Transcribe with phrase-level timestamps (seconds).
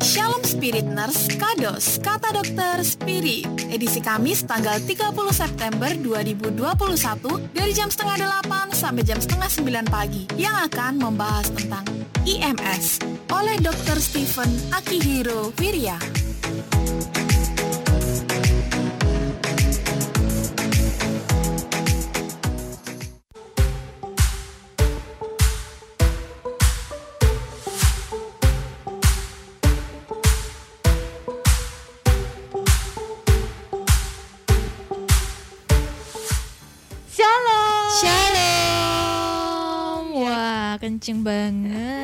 [0.00, 6.56] Shalom Spirit Nurse Kados Kata Dokter Spirit Edisi Kamis tanggal 30 September 2021
[7.52, 8.16] Dari jam setengah
[8.48, 9.50] 8 sampai jam setengah
[9.84, 11.84] 9 pagi Yang akan membahas tentang
[12.24, 14.00] IMS Oleh Dr.
[14.00, 16.25] Stephen Akihiro Wirya
[40.96, 41.95] kenceng banget.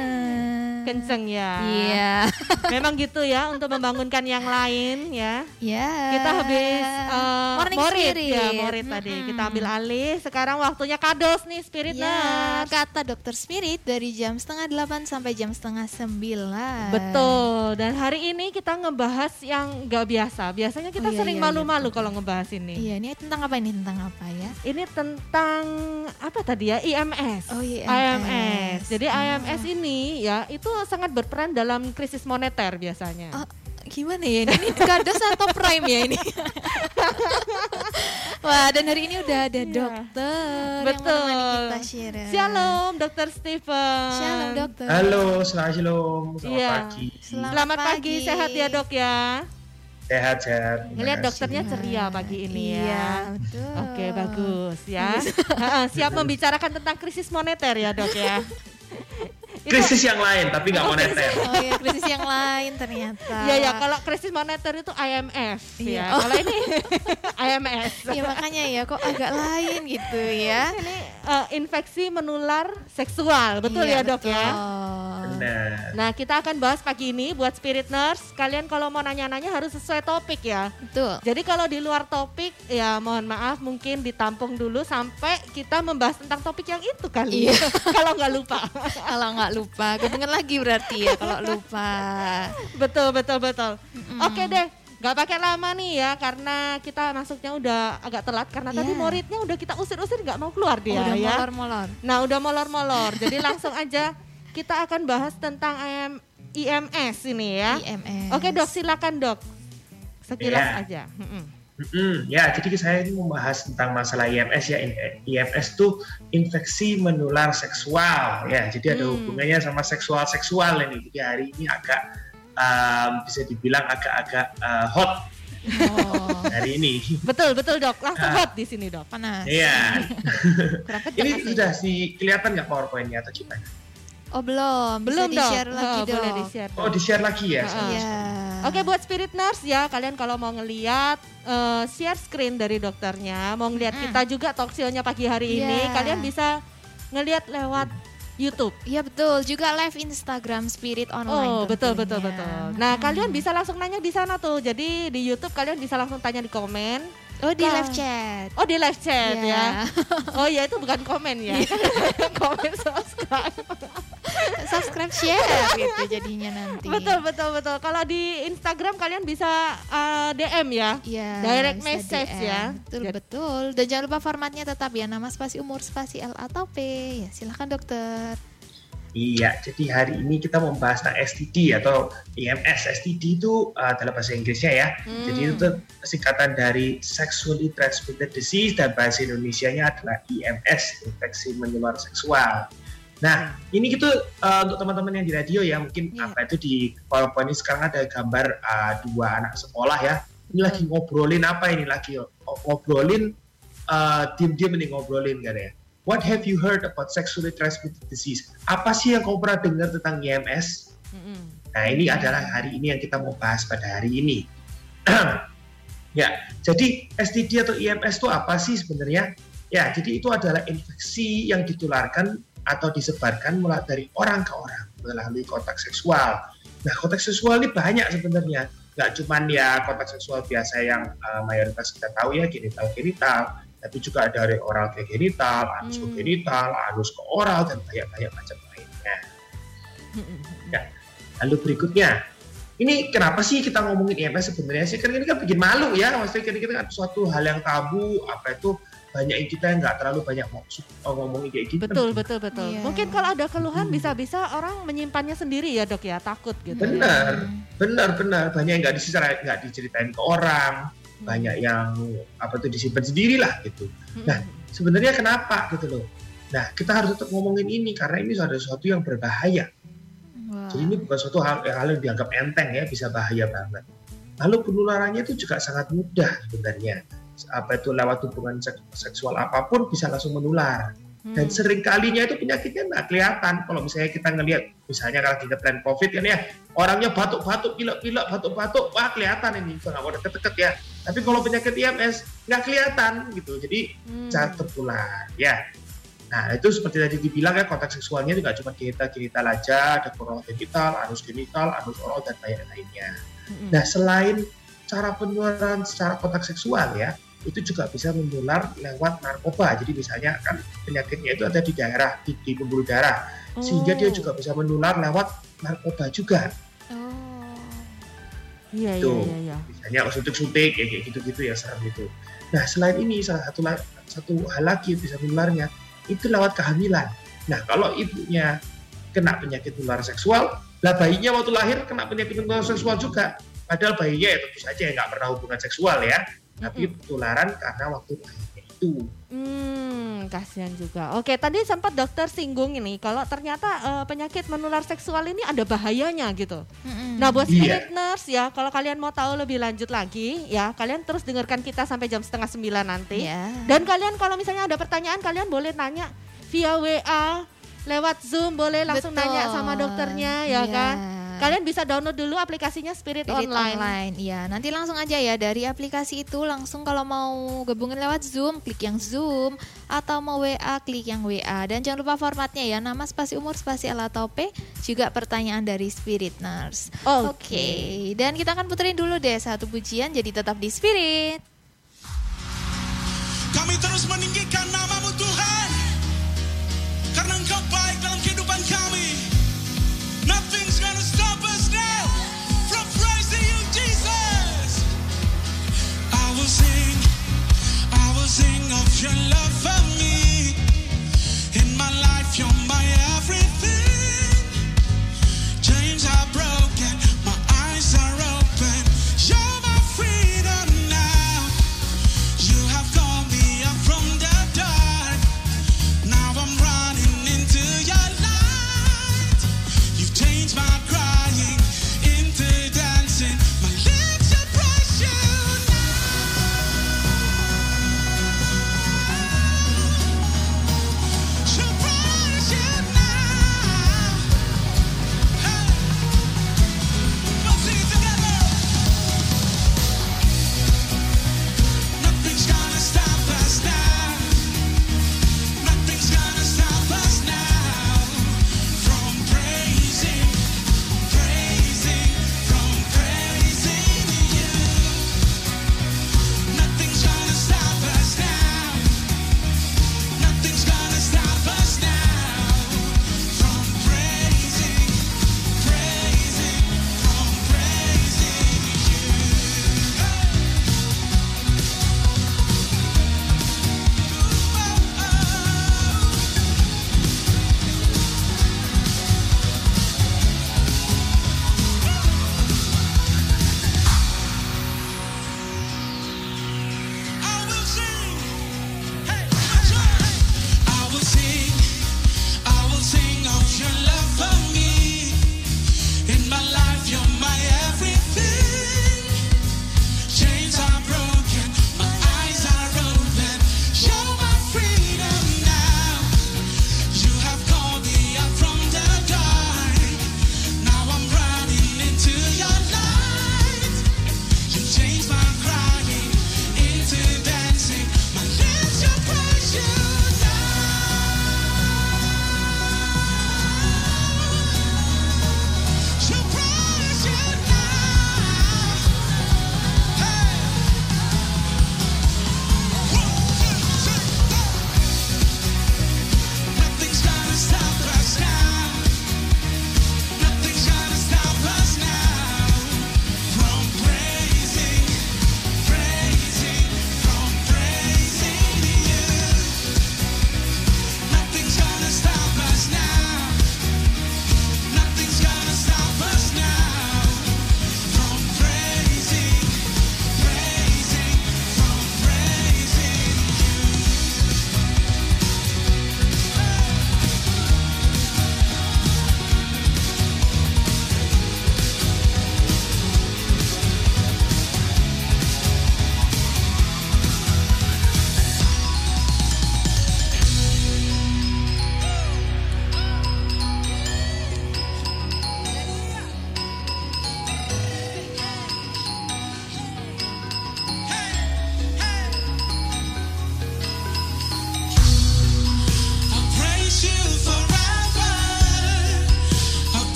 [0.92, 1.52] Kenceng ya.
[1.62, 2.12] Iya.
[2.72, 5.42] Memang gitu ya untuk membangunkan yang lain ya.
[5.58, 5.88] Ya.
[6.12, 8.28] Kita habis uh, Morning morit Spirit.
[8.30, 9.10] ya, morit tadi.
[9.10, 9.26] Mm-mm.
[9.28, 10.12] Kita ambil alih.
[10.18, 12.70] Sekarang waktunya kados nih Spirit Ya, Nurse.
[12.70, 16.90] kata dokter Spirit dari jam setengah delapan sampai jam setengah sembilan.
[16.90, 17.74] Betul.
[17.74, 20.44] Dan hari ini kita ngebahas yang nggak biasa.
[20.50, 21.96] Biasanya kita Oh, iya, sering iya, iya, malu-malu betul.
[21.98, 22.74] kalau ngebahas ini.
[22.78, 23.70] Iya, ini tentang apa ini?
[23.72, 24.50] Tentang apa ya?
[24.62, 25.62] Ini tentang
[26.18, 26.78] apa tadi ya?
[26.78, 27.44] IMS.
[27.50, 27.88] Oh, IMS.
[27.88, 28.80] IMS.
[28.88, 29.20] Jadi Ah.
[29.38, 33.32] IMS ini ya itu sangat berperan dalam krisis moneter biasanya.
[33.32, 33.44] Oh,
[33.84, 34.70] gimana ya ini?
[34.72, 36.16] Kados atau prime ya ini?
[38.42, 39.70] Wah, dan hari ini udah ada Iya.
[39.70, 41.06] dokter Betul.
[41.06, 42.20] yang menemani kita share.
[42.26, 44.08] Shalom, Dokter Stephen.
[44.12, 44.86] Shalom, dokter.
[44.86, 46.72] Halo, selamat shalom, selamat Iya.
[46.72, 47.06] pagi.
[47.20, 47.86] Selamat Selamat pagi.
[47.86, 48.14] pagi.
[48.26, 49.16] sehat ya dok ya.
[50.02, 50.78] Sehat, sehat.
[50.92, 53.08] Ngelihat dokternya ceria pagi ini Iya, ya.
[53.32, 53.70] betul.
[53.80, 55.08] Oke bagus ya.
[55.54, 58.42] Ha-ha, Siap membicarakan tentang krisis moneter ya dok ya.
[59.62, 61.30] Itu- Krisis yang lain, tapi nggak moneter.
[61.40, 63.36] Oh ya, krisis yang lain ternyata.
[63.46, 66.02] Iya ya kalau krisis moneter itu IMF Iya.
[66.02, 66.04] ya.
[66.18, 66.56] Kalau ini
[67.46, 67.94] IMS.
[68.08, 70.70] Ya makanya ya kok agak lain gitu ya.
[70.72, 74.46] Ini eh, infeksi menular seksual, betul Iya, ya dok ya.
[75.42, 75.68] Benar.
[75.92, 78.30] Nah kita akan bahas pagi ini buat spirit nurse.
[78.32, 80.70] Kalian kalau mau nanya-nanya harus sesuai topik ya.
[80.78, 81.18] Betul.
[81.20, 86.40] Jadi kalau di luar topik ya mohon maaf mungkin ditampung dulu sampai kita membahas tentang
[86.40, 87.50] topik yang itu kali.
[87.50, 87.58] Iya.
[87.96, 88.58] kalau nggak lupa.
[89.12, 91.88] Kalau nggak lupa, kedengen lagi berarti ya kalau lupa.
[92.78, 93.72] betul betul betul.
[93.92, 94.18] Mm-mm.
[94.24, 94.66] Oke deh.
[95.02, 99.00] Gak pakai lama nih ya karena kita masuknya udah agak telat karena tadi Iya.
[99.02, 101.34] muridnya udah kita usir-usir nggak mau keluar dia udah ya.
[101.34, 101.88] molor-molor.
[102.06, 103.10] Nah udah molor-molor.
[103.18, 104.14] Jadi langsung aja
[104.52, 106.12] kita akan bahas tentang IM,
[106.52, 107.76] IMS ini ya.
[107.78, 108.30] IMS.
[108.30, 109.38] Oke dok silakan dok.
[110.22, 110.78] Sekilas Iya.
[110.78, 111.02] aja.
[111.16, 111.44] Mm-mm.
[111.72, 114.78] Mm-mm, ya, jadi saya ini membahas tentang masalah IMS ya.
[115.24, 115.98] IMS itu
[116.30, 118.68] infeksi menular seksual ya.
[118.68, 119.16] Jadi ada Hmm.
[119.18, 121.08] hubungannya sama seksual-seksual ini.
[121.08, 122.00] Jadi hari ini agak
[122.54, 126.98] um, bisa dibilang agak-agak uh, hot Oh, hari ini.
[127.22, 127.94] Betul betul dok.
[128.02, 128.34] Langsung Ah.
[128.36, 129.06] hot di sini dok.
[129.06, 129.46] panas.
[129.46, 130.02] Iya.
[131.14, 133.62] Ini sudah si kelihatan nggak PowerPoint-nya atau gimana?
[134.32, 135.32] Oh belum, Belum bisa dok.
[135.44, 136.16] di-share lagi Oh, dong.
[136.16, 136.70] Boleh di share.
[136.74, 137.64] Oh, di-share lagi ya?
[137.68, 138.16] Iya.
[138.62, 143.66] Oke buat spirit nurse ya kalian kalau mau ngeliat eh, share screen dari dokternya, mau
[143.66, 144.02] ngeliat Mm.
[144.04, 145.92] kita juga talk show-nya pagi hari ini, Iya.
[145.92, 146.62] kalian bisa
[147.10, 147.90] ngeliat lewat
[148.34, 148.72] YouTube.
[148.82, 151.50] Iya betul, juga live Instagram Spirit Online.
[151.52, 152.00] Oh betul tentunya.
[152.08, 152.66] betul betul.
[152.74, 153.02] Nah Mm.
[153.02, 154.56] kalian bisa langsung nanya di sana tuh.
[154.58, 157.02] Jadi di YouTube kalian bisa langsung tanya di komen.
[157.42, 158.48] Oh di live chat.
[158.54, 159.50] Oh di live chat Iya.
[159.50, 159.64] ya.
[160.38, 161.58] Oh ya itu bukan komen ya.
[162.40, 163.50] komen subscribe.
[164.64, 165.44] Subscribe share
[165.74, 166.86] gitu jadinya nanti.
[166.86, 167.76] Betul betul betul.
[167.78, 169.48] Kalau di Instagram kalian bisa
[169.84, 170.90] eh, DM ya.
[171.02, 171.30] Iya.
[171.42, 172.42] Direct message DM.
[172.42, 172.62] ya.
[172.78, 173.62] Betul Jadi- betul.
[173.74, 176.78] Dan jangan lupa formatnya tetap ya nama spasi umur spasi L atau P.
[177.20, 178.38] Ya silahkan dokter.
[179.12, 182.08] Iya, jadi hari ini kita membahas tentang STD atau
[182.40, 182.88] IMS.
[182.88, 184.88] STD itu uh, dalam bahasa Inggrisnya ya.
[185.04, 185.28] Hmm.
[185.28, 185.68] Jadi itu
[186.00, 192.72] singkatan dari Sexually Transmitted Disease dan bahasa Indonesianya adalah IMS, infeksi menular seksual.
[193.20, 194.08] Nah, ini gitu
[194.40, 196.32] uh, untuk teman-teman yang di radio ya, mungkin Iya.
[196.32, 196.74] apa itu di
[197.06, 200.14] PowerPoint ini sekarang ada gambar uh, dua anak sekolah ya.
[200.56, 202.16] Ini lagi ngobrolin apa ini lagi
[202.64, 203.36] ngobrolin
[203.92, 205.70] uh, diem-diem ini ngobrolin kan ya.
[206.02, 208.50] What have you heard about sexually transmitted disease?
[208.66, 210.98] Apa sih yang kamu pernah dengar tentang IMS?
[211.14, 211.38] Mm-mm.
[211.72, 214.38] Nah, ini adalah hari ini yang kita mau bahas pada hari ini.
[216.18, 219.38] ya, jadi STD atau IMS itu apa sih sebenarnya?
[219.70, 225.46] Ya, jadi itu adalah infeksi yang ditularkan atau disebarkan mulai dari orang ke orang melalui
[225.46, 226.42] kontak seksual.
[226.82, 228.66] Nah, kontak seksual ini banyak sebenarnya.
[228.98, 234.30] Nggak cuman ya kontak seksual biasa yang uh, mayoritas kita tahu ya genital-genital, tapi juga
[234.30, 236.14] ada dari oral ke genital, anus ke Hmm.
[236.14, 239.16] genital, anus ke oral, dan banyak-banyak macam lainnya.
[241.42, 242.22] Lalu berikutnya,
[242.78, 245.02] ini kenapa sih kita ngomongin IMS sebenarnya sih?
[245.02, 248.54] Kan ini kan bikin malu ya, maksudnya kan ini kan suatu hal yang tabu, apa
[248.54, 248.78] itu
[249.12, 251.84] banyak yang kita yang nggak terlalu banyak maksud oh, ngomongin kayak gitu.
[251.84, 252.64] Betul, betul, betul.
[252.72, 252.80] Iya.
[252.80, 253.94] Mungkin kalau ada keluhan Hmm.
[253.98, 256.78] bisa-bisa orang menyimpannya sendiri ya dok ya, takut gitu.
[256.80, 258.44] Benar, benar, benar.
[258.56, 260.88] Banyak yang nggak diceritain, nggak diceritain ke orang,
[261.22, 261.94] banyak yang
[262.42, 263.86] apa tuh disimpan sendiri lah gitu.
[263.88, 264.26] Mm-mm.
[264.26, 264.38] Nah,
[264.72, 266.04] Sebenarnya kenapa gitu loh?
[266.56, 269.68] Nah, kita harus tetap ngomongin ini karena ini ada sesuatu yang berbahaya.
[270.52, 273.84] Jadi ini bukan suatu hal, hal yang dianggap enteng ya, bisa bahaya banget.
[274.40, 277.04] Lalu penularannya itu juga sangat mudah sebenarnya.
[277.52, 280.92] Apa itu lewat hubungan sek- seksual apa pun bisa langsung menular.
[281.24, 281.36] Hmm.
[281.36, 283.54] Dan sering kalinya itu penyakitnya nggak kelihatan.
[283.64, 286.38] Kalau misalnya kita ngelihat, misalnya kalau kita plan COVID kan ya,
[286.76, 290.70] orangnya batuk-batuk, pilek-pilek, batuk-batuk, wah kelihatan ini, nggak mau deket-deket ya.
[291.02, 293.58] Tapi kalau penyakit IMS nggak kelihatan gitu.
[293.58, 294.30] Jadi Hmm.
[294.30, 295.66] cara tertular ya.
[296.32, 300.40] Nah itu seperti tadi dibilang ya kontak seksualnya juga cuma genital genital aja, ada oral
[300.48, 303.08] genital, anus genital, anus oral dan banyak lainnya.
[303.52, 303.68] Mm-mm.
[303.68, 304.36] Nah selain
[304.88, 307.12] cara penularan secara kontak seksual ya,
[307.44, 309.76] itu juga bisa menular lewat narkoba.
[309.76, 310.56] Jadi misalnya kan
[310.88, 313.28] penyakitnya itu ada di daerah di, di pembuluh darah,
[313.60, 314.14] sehingga dia Oh.
[314.16, 315.28] juga bisa menular lewat
[315.60, 316.48] narkoba juga.
[316.88, 317.31] Oh.
[318.72, 319.20] Iya, iya, Tuh.
[319.28, 319.56] iya, iya.
[319.68, 322.08] misalnya suntik-suntik ya kayak gitu-gitu ya serem itu.
[322.56, 323.60] Nah selain ini salah satu
[324.08, 325.68] satu hal lagi bisa menularnya
[326.08, 327.12] itu lewat kehamilan.
[327.52, 328.56] Nah kalau ibunya
[329.12, 333.36] kena penyakit menular seksual, lah bayinya waktu lahir kena penyakit menular seksual juga.
[333.68, 336.24] Padahal bayinya ya tentu saja nggak pernah hubungan seksual ya,
[336.60, 338.51] tapi penularan karena waktu lahirnya
[338.82, 339.06] itu.
[339.32, 341.14] Hmm, kasihan juga.
[341.14, 346.26] Oke, tadi sempat dokter singgung ini kalau ternyata eh, penyakit menular seksual ini ada bahayanya
[346.32, 346.66] gitu.
[346.82, 347.16] Mm-mm.
[347.16, 347.54] Nah, buat Iya.
[347.54, 351.84] spirit nurse ya, kalau kalian mau tahu lebih lanjut lagi ya, kalian terus dengarkan kita
[351.84, 353.22] sampai jam setengah sembilan nanti.
[353.22, 353.48] ya.
[353.64, 356.10] Dan kalian kalau misalnya ada pertanyaan, kalian boleh tanya
[356.48, 357.46] via WA,
[357.82, 359.26] lewat Zoom, boleh langsung Betul.
[359.26, 360.62] nanya sama dokternya ya Iya.
[360.68, 360.96] kan.
[361.42, 363.74] Kalian bisa download dulu aplikasinya Spirit, Spirit Online.
[363.74, 364.14] online.
[364.14, 368.78] Iya, nanti langsung aja ya dari aplikasi itu langsung kalau mau gabungin lewat Zoom, klik
[368.78, 369.58] yang Zoom
[369.90, 371.66] atau mau WA, klik yang WA.
[371.66, 374.54] Dan jangan lupa formatnya ya, nama spasi umur spasi atau P,
[374.86, 376.94] juga pertanyaan dari Spirit Nurse.
[377.02, 381.42] Oke, dan kita akan puterin dulu deh satu pujian jadi tetap di Spirit.
[383.50, 384.91] Kami terus meninggikan namamu
[399.02, 400.54] your love for me.
[401.60, 403.11] In my life you're my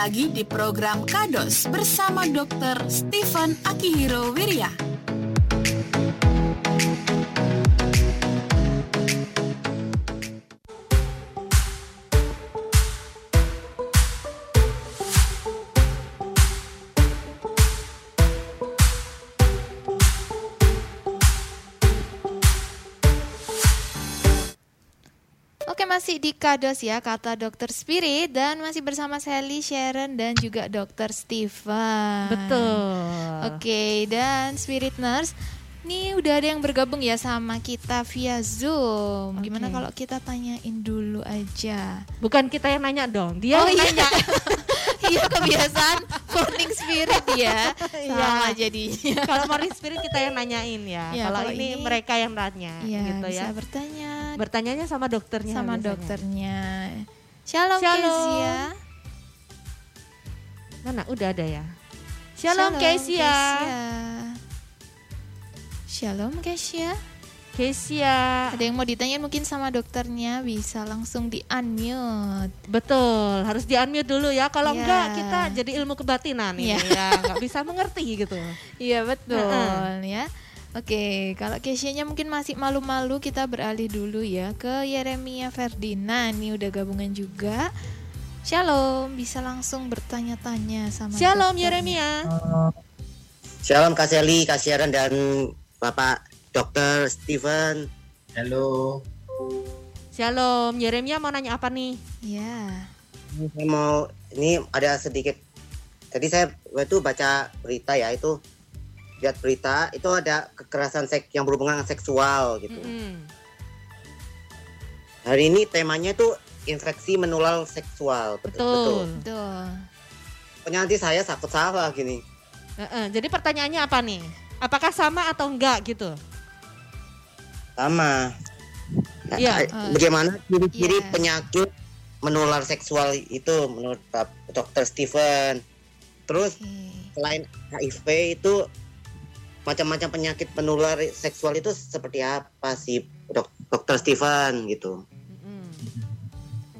[0.00, 2.88] lagi di program Kados bersama Dr.
[2.88, 4.79] Stephen Akihiro Wirya.
[26.10, 31.14] Masih di Kados ya kata Dokter Spirit dan masih bersama Sally, Sharon dan juga Dokter
[31.14, 32.26] Steven.
[32.26, 33.46] Betul.
[33.46, 35.38] Oke dan Spirit Nurse,
[35.86, 39.38] nih udah ada yang bergabung ya sama kita via Zoom.
[39.38, 39.74] Gimana Oke.
[39.78, 42.02] kalau kita tanyain dulu aja?
[42.18, 44.02] Bukan kita yang nanya dong, dia Oh, yang iya.
[44.02, 44.08] nanya.
[45.00, 47.72] Iya kebiasaan morning spirit ya.
[47.72, 48.14] Iya.
[48.14, 49.24] Sama jadinya.
[49.24, 51.06] kalau Morning Spirit kita yang nanyain ya.
[51.10, 53.50] Ya, kalau kalau ini, ini- mereka yang nanya Iya gitu bisa ya.
[53.50, 55.84] bertanya Bertanyanya sama dokternya sama biasanya.
[55.84, 56.60] dokternya.
[57.44, 58.00] Shalom, Shalom.
[58.00, 58.56] Kezia.
[60.80, 61.02] Mana?
[61.06, 61.64] Udah ada ya.
[62.32, 63.36] Shalom, Kesia.
[65.84, 66.96] Shalom Kesia.
[67.50, 68.48] Kesia.
[68.54, 72.54] Ada yang mau ditanya mungkin sama dokternya bisa langsung di unmute.
[72.64, 74.48] Betul, harus di unmute dulu ya.
[74.48, 74.80] Kalau Iya.
[74.80, 76.80] enggak kita jadi ilmu kebatinan ini Iya.
[76.88, 78.38] ya, nggak bisa mengerti gitu.
[78.80, 80.08] Iya betul Heeh.
[80.08, 80.24] ya.
[80.70, 86.30] Oke, kalau Kesianya mungkin masih malu-malu, kita beralih dulu ya ke Yeremia Ferdinand.
[86.38, 87.74] Nih udah gabungan juga.
[88.46, 91.66] Shalom, bisa langsung bertanya-tanya sama Shalom dokternya.
[91.66, 92.10] Yeremia.
[93.66, 95.10] Shalom Kak Sally, Kak Sharon dan
[95.82, 96.22] Bapak
[96.54, 97.10] Dr.
[97.10, 97.90] Steven.
[98.38, 99.02] Halo.
[100.14, 101.98] Shalom Yeremia mau nanya apa nih?
[102.22, 102.86] Ya.
[103.34, 104.06] Saya mau
[104.38, 105.34] ini ada sedikit.
[106.14, 108.38] Tadi saya waktu baca berita ya itu
[109.20, 112.80] lihat berita itu ada kekerasan seks yang berhubungan seksual gitu.
[112.80, 113.20] Mm-mm.
[115.28, 118.40] Hari ini temanya tuh infeksi menular seksual.
[118.40, 119.04] Betul.
[119.20, 119.64] Betul.
[120.60, 122.24] Pokoknya nanti saya takut salah gini.
[122.80, 124.20] Heeh, Jadi pertanyaannya apa nih?
[124.60, 126.12] Apakah sama atau enggak gitu?
[127.76, 128.32] Sama.
[129.28, 131.08] Nah, eh, Bagaimana ciri-ciri Iya.
[131.12, 131.68] penyakit
[132.20, 134.00] menular seksual itu menurut
[134.52, 134.84] Dr.
[134.84, 135.60] Steven?
[136.28, 136.68] Terus Oke.
[137.16, 138.54] selain HIV itu
[139.62, 145.04] macam-macam penyakit menular seksual itu seperti apa sih dok dokter Steven gitu.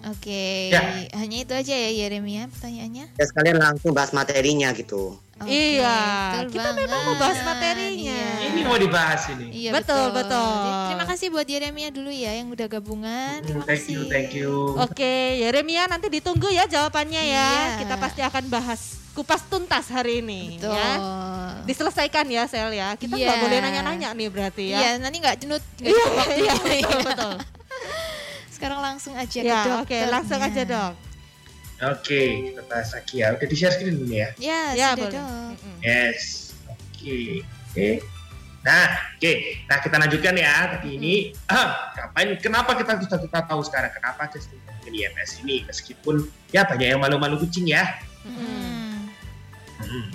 [0.01, 0.81] Oke, Ya.
[1.13, 3.21] hanya itu aja ya Yeremia pertanyaannya.
[3.21, 5.97] ya sekalian langsung bahas materinya gitu Oke, Iya,
[6.37, 7.49] betul kita memang mau bahas banget.
[7.49, 8.21] materinya.
[8.21, 8.47] Iya.
[8.47, 9.47] Ini mau dibahas ini.
[9.51, 10.53] Iya, Betul, betul.
[10.61, 13.41] Jadi, Terima kasih buat Yeremia dulu ya yang udah gabungan.
[13.41, 14.11] Terima Thank you, kasih.
[14.11, 14.53] thank you.
[14.77, 17.49] Oke, Yeremia nanti ditunggu ya jawabannya ya.
[17.49, 17.81] Iya.
[17.81, 18.81] Kita pasti akan bahas
[19.11, 20.77] kupas tuntas hari ini Betul.
[20.77, 20.91] ya.
[21.65, 22.93] Diselesaikan ya Sel ya.
[22.95, 23.25] Kita Iya.
[23.27, 24.79] nggak boleh nanya-nanya nih berarti ya.
[24.79, 25.65] Iya, nanti nggak jenut.
[25.75, 26.37] nggak Iya, cukup waktu.
[26.37, 27.35] iya, betul, betul.
[28.55, 29.81] Sekarang langsung aja ke Ya, dokternya.
[29.81, 30.93] oke, langsung aja dok.
[31.81, 33.33] Oke, kita bahas lagi ya.
[33.33, 34.29] Udah di share screen dulu ya.
[34.37, 35.21] Ya, Ya, sudah boleh.
[35.57, 35.77] Mm-mm.
[35.81, 36.53] Yes.
[36.69, 37.41] Oke.
[37.73, 37.89] Oke.
[38.61, 39.33] Nah, oke.
[39.65, 40.77] Nah, kita lanjutkan ya.
[40.77, 42.37] Tadi ini, ah, ngapain?
[42.37, 44.61] Kenapa kita sudah kita tahu sekarang kenapa testing
[44.91, 47.87] IMS ini meskipun ya banyak yang malu-malu kucing ya.
[48.27, 49.09] Hmm.
[49.81, 50.07] Hmm.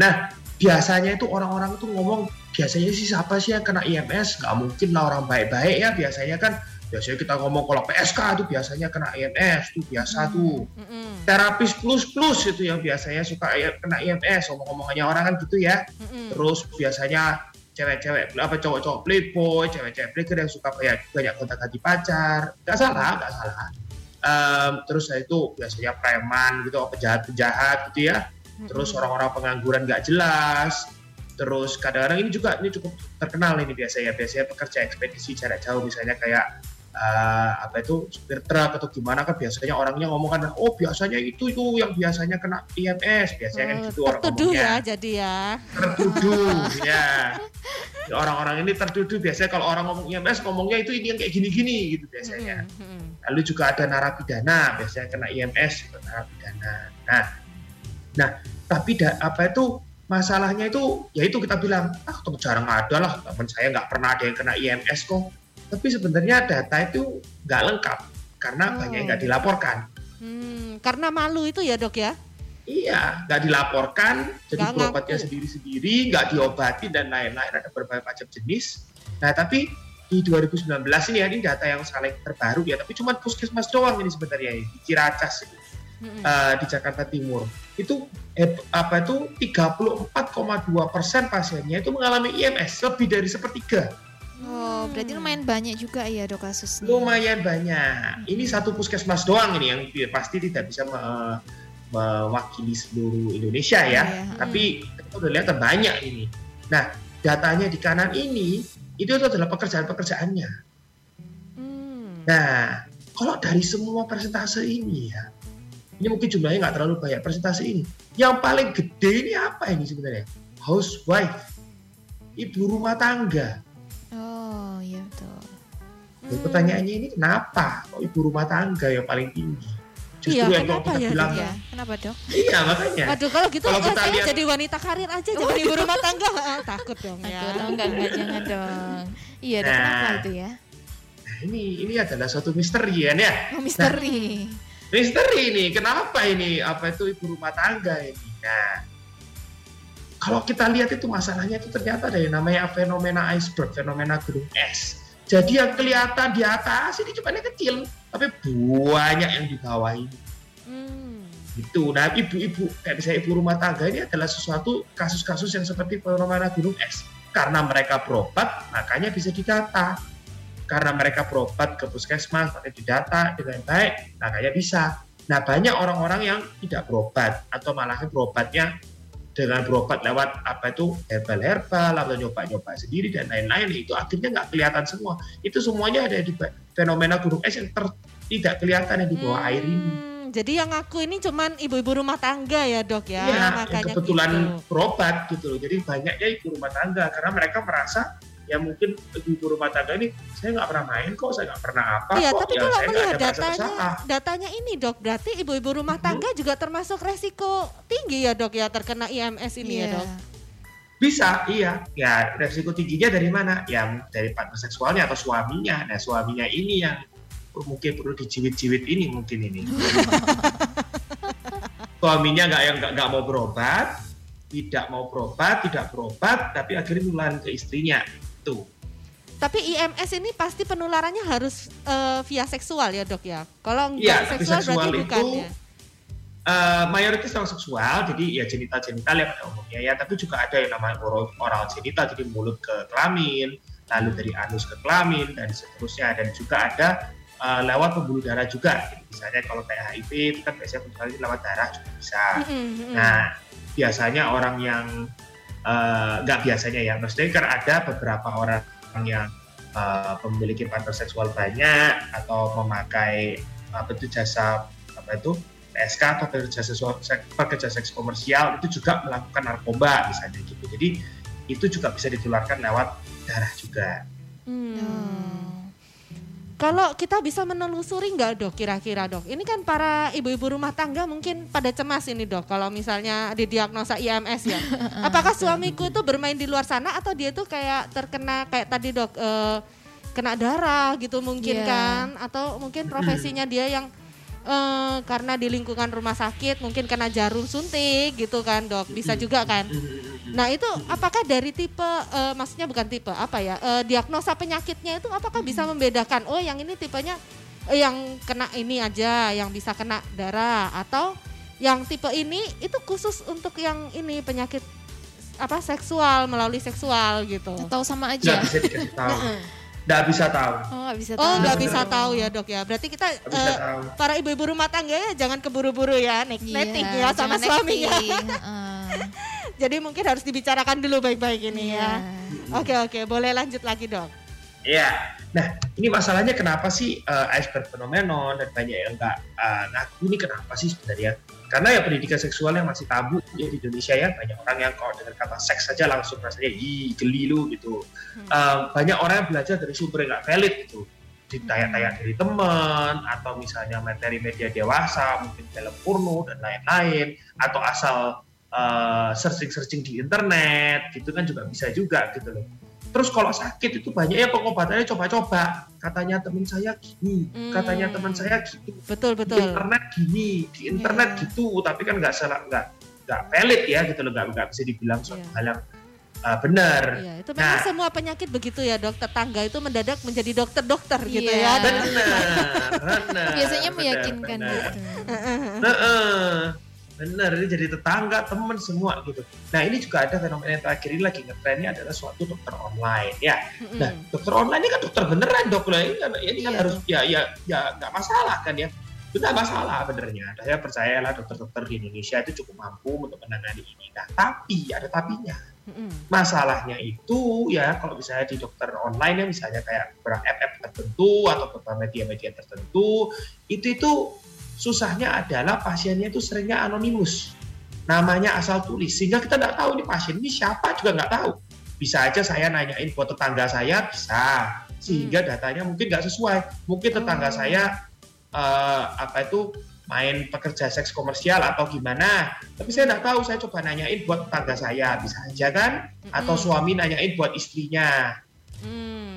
[0.00, 2.26] Nah, biasanya itu orang-orang tuh ngomong
[2.56, 4.40] biasanya sih siapa sih yang kena IMS?
[4.40, 5.88] Nggak mungkin lah orang baik-baik ya.
[5.94, 6.58] Biasanya kan
[6.92, 10.68] biasanya kita ngomong kalau PSK tuh biasanya kena IMS tuh biasa tuh.
[10.76, 11.24] Mm-mm.
[11.24, 13.48] Terapis plus plus itu yang biasanya suka
[13.80, 14.52] kena IMS.
[14.52, 15.88] Ngomong-ngomongnya orang kan gitu ya.
[15.88, 16.36] Mm-mm.
[16.36, 22.40] Terus biasanya cewek-cewek apa cowok-cowok playboy, cewek-cewek playgirl yang suka banyak banyak gonta-ganti pacar.
[22.68, 23.68] Nggak salah, nggak salah.
[24.22, 28.28] Em, terus itu biasanya preman gitu, penjahat-penjahat gitu ya.
[28.68, 30.92] Terus orang-orang pengangguran nggak jelas.
[31.40, 36.14] Terus kadang-kadang ini juga ini cukup terkenal ini biasanya biasanya pekerja ekspedisi jarak jauh misalnya
[36.20, 36.60] kayak
[36.92, 41.48] eh, apa itu supir truk atau gimana kan biasanya orangnya ngomong kan oh biasanya itu
[41.48, 44.68] itu yang biasanya kena IMS biasanya kan gitu orang tertuduh ngomongnya.
[44.76, 45.38] ya jadi ya.
[45.72, 46.56] tertuduh
[46.90, 47.06] ya.
[48.12, 52.04] Orang-orang ini tertuduh biasanya kalau orang ngomong IMS ngomongnya itu ini yang kayak gini-gini gitu
[52.12, 52.68] biasanya.
[52.76, 53.02] Mm-mm.
[53.30, 56.74] lalu juga ada narapidana biasanya kena IMS juga narapidana.
[57.08, 57.24] Nah
[58.12, 58.30] nah
[58.68, 59.80] tapi da, apa itu
[60.12, 64.08] masalahnya itu ya itu kita bilang ah tuh jarang ada lah teman saya nggak pernah
[64.12, 65.32] ada yang kena IMS kok
[65.72, 67.98] tapi sebenarnya data itu nggak lengkap
[68.36, 68.76] karena Oh.
[68.84, 69.88] banyak yang nggak dilaporkan
[70.22, 72.14] Hmm, karena malu itu ya dok ya.
[72.62, 78.86] Iya, nggak dilaporkan, jadi Nggak berobatnya sendiri-sendiri, nggak diobati dan lain-lain, ada berbagai macam jenis.
[79.18, 79.66] Nah, tapi
[80.06, 84.14] di 2019 ini ya, ini data yang saling terbaru ya, tapi cuma puskesmas doang ini
[84.14, 85.58] sebenarnya, di Ciracas ini,
[86.22, 87.50] eh, di Jakarta Timur.
[87.74, 88.06] Itu
[88.38, 93.90] eh, apa itu 34,2 persen pasiennya itu mengalami IMS, lebih dari sepertiga.
[94.42, 96.86] Oh, berarti lumayan banyak juga ya dok kasusnya.
[96.90, 98.26] Lumayan banyak.
[98.26, 101.38] Ini satu puskesmas doang ini yang pasti tidak bisa me-
[101.92, 104.02] mewakili seluruh Indonesia ya.
[104.02, 106.24] Iya, Tapi kita udah lihat banyak ini.
[106.72, 108.64] Nah, datanya di kanan ini
[108.96, 110.50] itu adalah pekerjaan-pekerjaannya.
[111.60, 112.24] Hmm.
[112.26, 115.28] Nah, kalau dari semua persentase ini ya,
[116.00, 117.82] ini mungkin jumlahnya nggak terlalu banyak persentase ini.
[118.18, 120.24] Yang paling gede ini apa ini sebenarnya?
[120.64, 121.60] Housewife,
[122.34, 123.60] ibu rumah tangga.
[124.92, 125.40] Oh, iya betul.
[126.22, 129.68] Jadi pertanyaannya ini kenapa kok ibu rumah tangga yang paling tinggi?
[130.22, 132.16] Justru Iya, yang kenapa kita ya, bilang, Iya, kenapa dok?
[132.30, 133.04] iya makanya.
[133.10, 136.28] Waduh kalau gitu Kalau eh, kita lihat- jadi wanita karir aja jangan ibu rumah tangga
[136.36, 137.40] Ah, takut dong ya.
[137.42, 139.04] Aduh, enggak, enggak, jangan dong.
[139.40, 139.66] Iya, Nah.
[139.66, 140.50] kenapa itu ya?
[141.18, 143.32] Nah, ini ini adalah suatu misteri kan ya.
[143.50, 144.46] Oh, misteri.
[144.92, 148.28] Misteri ini, kenapa ini apa itu ibu rumah tangga ini?
[148.38, 148.84] Nah,
[150.22, 155.02] kalau kita lihat itu masalahnya itu ternyata ada yang namanya fenomena iceberg, fenomena gunung es.
[155.26, 157.82] Jadi yang kelihatan di atas ini cuma kecil,
[158.14, 160.18] tapi banyak yang di bawah ini.
[160.62, 161.26] Hmm.
[161.58, 161.90] Gitu.
[161.90, 166.78] Nah, ibu-ibu kayak misalnya ibu rumah tangga ini adalah sesuatu kasus-kasus yang seperti fenomena gunung
[166.78, 167.02] es.
[167.34, 169.98] Karena mereka berobat, makanya bisa didata.
[170.70, 174.82] Karena mereka berobat ke puskesmas, makanya didata dengan baik, makanya bisa.
[175.26, 178.78] Nah, banyak orang-orang yang tidak berobat atau malah berobatnya
[179.32, 184.84] dengan berobat lewat apa itu herbal-herbal atau nyoba-nyoba sendiri dan lain-lain itu akhirnya nggak kelihatan
[184.84, 185.16] semua.
[185.40, 186.32] Itu semuanya ada di
[186.76, 187.96] fenomena gunung es yang ter-
[188.28, 189.76] tidak kelihatan yang di bawah air ini.
[189.76, 194.30] Hmm, Jadi yang aku ini cuman ibu-ibu rumah tangga ya dok ya, yang makanya kebetulan
[194.32, 194.64] gitu.
[194.72, 195.58] berobat gitu loh.
[195.60, 198.16] Jadi banyaknya ibu rumah tangga karena mereka merasa
[198.52, 202.12] ya mungkin ibu rumah tangga ini saya nggak pernah main kok, saya nggak pernah apa
[202.20, 202.38] Iya, kok.
[202.44, 206.04] tapi ya, kalau saya nggak melihat ada datanya, datanya ini dok, berarti ibu-ibu rumah Hmm.
[206.04, 209.94] tangga juga termasuk resiko tinggi ya dok ya terkena IMS ini ya Iya.
[209.96, 210.08] dok.
[211.02, 211.82] Bisa, iya.
[211.98, 213.66] Ya resiko tingginya dari mana?
[213.66, 215.82] Ya dari partner seksualnya atau suaminya.
[215.82, 216.94] Nah suaminya ini yang
[217.66, 219.66] mungkin perlu dijiwit-jiwit ini mungkin ini.
[221.98, 223.98] suaminya nggak yang nggak mau berobat,
[224.46, 228.04] tidak mau berobat, tidak berobat, tapi akhirnya nularin ke istrinya.
[228.42, 228.66] Tuh.
[229.42, 233.42] Tapi IMS ini pasti penularannya harus eh, via seksual ya dok ya.
[233.58, 235.48] Kalau enggak tapi seksual, seksual berarti itu bukan ya.
[236.46, 240.70] eh, mayoritas orang seksual, jadi ya genital-genital yang pada umumnya ya, tapi juga ada yang
[240.70, 243.58] namanya oral, oral genital, jadi mulut ke kelamin,
[243.90, 246.88] lalu dari anus ke kelamin dan seterusnya, dan juga ada
[247.42, 248.78] eh, lewat pembuluh darah juga.
[248.94, 250.86] Jadi misalnya kalau kayak HIV itu kan biasanya
[251.18, 252.24] lewat darah juga bisa.
[252.46, 252.94] Mm-mm, mm-mm.
[252.94, 253.18] Nah,
[253.74, 254.86] biasanya orang yang
[255.62, 258.62] eh, nggak biasanya ya, maksudnya kan ada beberapa orang
[259.06, 259.28] yang
[259.74, 263.40] eh, memiliki partner seksual banyak atau memakai
[263.72, 265.32] apa itu jasa apa itu
[265.72, 270.64] PSK atau pekerja seksual sek- pekerja seks komersial itu juga melakukan narkoba misalnya gitu.
[270.68, 270.88] Jadi
[271.48, 272.88] itu juga bisa ditularkan lewat
[273.24, 274.04] darah juga.
[274.44, 275.31] Hmm.
[276.62, 279.26] Kalau kita bisa menelusuri nggak dok kira-kira dok?
[279.26, 282.46] Ini kan para ibu-ibu rumah tangga mungkin pada cemas ini dok.
[282.46, 284.62] Kalau misalnya didiagnosa IMS ya,
[285.10, 289.10] apakah suamiku itu bermain di luar sana atau dia tuh kayak terkena kayak tadi dok
[289.18, 289.58] eh,
[290.14, 291.66] kena darah gitu mungkin Iya.
[291.66, 292.06] kan?
[292.22, 293.90] Atau mungkin profesinya dia yang
[294.42, 298.90] eh, karena di lingkungan rumah sakit mungkin kena jarum suntik gitu kan dok?
[298.90, 299.66] Bisa juga kan?
[300.32, 305.08] Nah itu apakah dari tipe, eh, maksudnya bukan tipe apa ya, eh, diagnosa penyakitnya itu
[305.12, 307.14] apakah bisa membedakan, oh yang ini tipenya
[307.68, 311.14] eh, yang kena ini aja, yang bisa kena darah, atau
[311.62, 314.64] yang tipe ini itu khusus untuk yang ini penyakit
[315.38, 317.54] apa seksual melalui seksual gitu.
[317.68, 318.34] Atau sama Nggak aja?
[318.42, 319.18] bisa dikasih tahu.
[319.82, 320.54] Nggak bisa tahu.
[320.68, 321.64] Oh, nggak bisa Oh nggak tahu.
[321.64, 322.60] bisa tahu ya dok ya.
[322.62, 323.80] Berarti kita Nggak eh, tahu.
[323.94, 327.90] para ibu-ibu rumah tangga ya jangan keburu-buru ya, nek Iya, netting ya sama suaminya.
[327.90, 328.86] netting, heeh.
[329.58, 331.82] Jadi mungkin harus dibicarakan dulu baik-baik ini Iya.
[331.82, 331.92] ya.
[332.54, 334.21] Oke oke, boleh lanjut lagi dok.
[334.62, 335.18] Iya.
[335.32, 340.16] Nah, ini masalahnya kenapa sih uh, iceberg phenomenon dan banyak yang nggak uh, ngaku ini
[340.20, 341.16] kenapa sih sebenarnya?
[341.48, 344.92] Karena ya pendidikan seksual yang masih tabu ya di Indonesia ya banyak orang yang kalau
[344.96, 347.80] dengar kata seks saja langsung rasanya ih geli lu gitu.
[348.28, 350.84] Uh, banyak orang yang belajar dari sumber yang nggak valid gitu
[351.32, 357.96] ditanya-tanya dari teman atau misalnya materi media dewasa mungkin film porno dan lain-lain atau asal
[358.52, 362.44] uh, searching-searching di internet gitu kan juga bisa juga gitu loh.
[362.92, 365.64] Terus kalau sakit itu banyak ya pengobatannya coba-coba.
[365.76, 367.50] Katanya teman saya gini, Hmm.
[367.50, 368.76] katanya teman saya gitu.
[368.84, 369.40] Betul Di betul.
[369.40, 371.20] internet gini, di internet Iya.
[371.24, 371.46] gitu.
[371.58, 372.64] Tapi kan nggak salah, nggak
[373.02, 375.34] nggak valid ya gitu loh, nggak nggak bisa dibilang suatu Iya.
[375.34, 375.60] hal yang
[376.22, 376.82] uh, benar.
[377.02, 377.64] Iya, itu memang Nah.
[377.64, 378.94] semua penyakit begitu ya dok.
[378.94, 381.42] Tetangga itu mendadak menjadi dokter-dokter gitu Iya.
[381.42, 381.52] ya.
[381.58, 381.82] Benar,
[383.02, 383.28] benar.
[383.34, 384.52] Biasanya meyakinkan benar.
[384.70, 384.78] gitu.
[385.58, 386.36] Heeh.
[387.02, 389.26] Benar, ini jadi tetangga, teman semua gitu.
[389.50, 393.42] Nah ini juga ada fenomena yang terakhir ini lagi ngetrennya adalah suatu dokter online ya.
[393.74, 396.74] Nah, dokter online ini kan dokter beneran dok lah ini kan ini kan Iya, harus
[396.86, 398.70] ya ya ya nggak masalah kan ya.
[399.12, 400.32] tidak masalah benernya.
[400.40, 403.92] Saya percayalah dokter-dokter di Indonesia itu cukup mampu untuk menangani ini.
[403.92, 405.36] Nah, tapi ada tapinya.
[405.68, 406.08] Mm-mm.
[406.10, 411.46] Masalahnya itu ya kalau misalnya di dokter online ya misalnya kayak beberapa app-app tertentu atau
[411.54, 413.12] beberapa media-media tertentu
[413.46, 413.90] itu itu
[414.62, 417.34] susahnya adalah pasiennya itu seringnya anonimus.
[417.90, 418.94] Namanya asal tulis.
[418.94, 421.30] Sehingga kita nggak tahu ini pasien ini siapa juga nggak tahu.
[421.82, 424.54] Bisa aja saya nanyain buat tetangga saya bisa.
[424.78, 426.70] Sehingga datanya mungkin nggak sesuai.
[426.70, 427.34] Mungkin tetangga Oh.
[427.34, 427.62] saya
[428.30, 429.50] eh, apa itu
[429.90, 432.30] main pekerja seks komersial atau gimana.
[432.54, 434.94] Tapi saya nggak tahu saya coba nanyain buat tetangga saya.
[435.02, 435.72] Bisa aja kan?
[436.14, 436.44] Atau Mm-mm.
[436.46, 438.14] suami nanyain buat istrinya.
[438.62, 439.11] Hmm.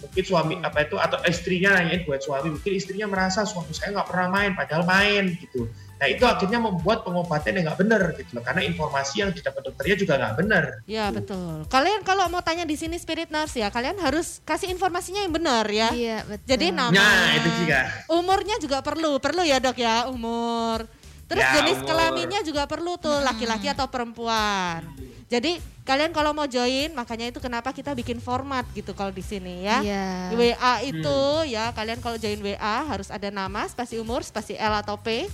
[0.00, 4.08] Mungkin suami apa itu atau istrinya nanyain buat suami mungkin istrinya merasa suami saya nggak
[4.08, 8.40] pernah main padahal main gitu nah itu akhirnya membuat pengobatan yang nggak benar gitu loh
[8.40, 11.68] karena informasi yang didapat dokternya juga nggak benar Ya betul.
[11.68, 15.68] Kalian kalau mau tanya di sini spirit nurse ya, kalian harus kasih informasinya yang benar
[15.68, 15.92] ya.
[15.92, 16.48] Iya, betul.
[16.48, 20.88] Jadi nama, nah itu juga umurnya juga perlu, perlu ya dok ya umur.
[21.28, 21.88] Terus Ya, jenis umur.
[21.92, 24.82] kelaminnya juga perlu tuh laki-laki atau perempuan.
[25.30, 29.66] Jadi kalian kalau mau join, makanya itu kenapa kita bikin format gitu kalau di sini
[29.66, 29.82] ya.
[29.82, 30.06] Iya.
[30.38, 31.18] WA itu
[31.50, 35.26] ya kalian kalau join WA harus ada nama, spasi umur, spasi L atau P.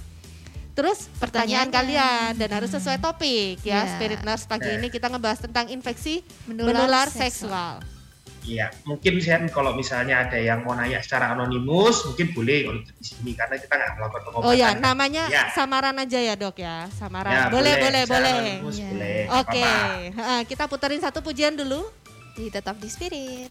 [0.72, 3.84] Terus pertanyaan kalian dan harus sesuai topik ya.
[3.84, 4.00] Iya.
[4.00, 7.84] Spirit Nurse pagi ini kita ngebahas tentang infeksi Menular menular, seksual.
[7.84, 7.95] seksual.
[8.46, 13.02] Iya, mungkin saya kalau misalnya ada yang mau nanya secara anonimus, mungkin boleh kalau di
[13.02, 14.46] sini karena kita nggak melakukan pengobatan.
[14.46, 15.50] Oh ya, namanya Ya.
[15.50, 17.34] samaran aja ya dok ya, samaran.
[17.34, 18.34] Ya, boleh, boleh, boleh.
[18.38, 18.88] anonimus Iya.
[18.94, 19.66] boleh, Oke.
[20.14, 21.90] Ha, kita puterin satu pujian dulu.
[22.38, 23.50] Jadi tetap di spirit.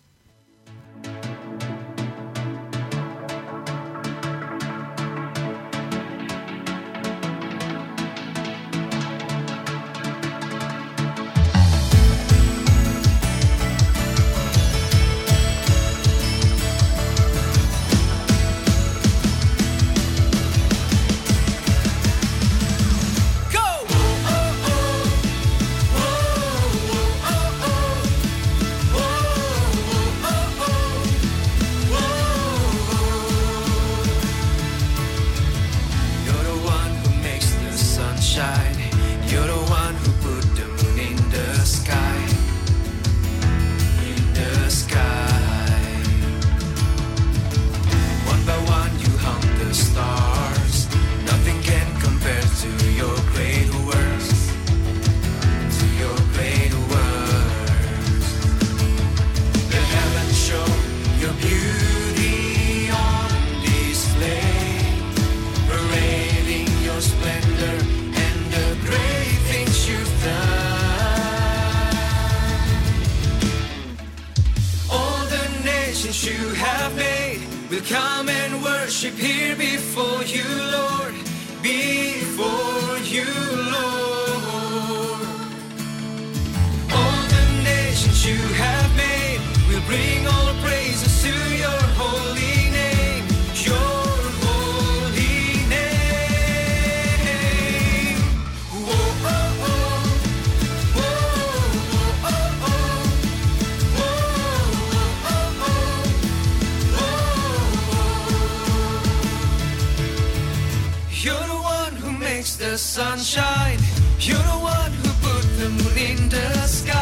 [116.06, 116.95] In the sky.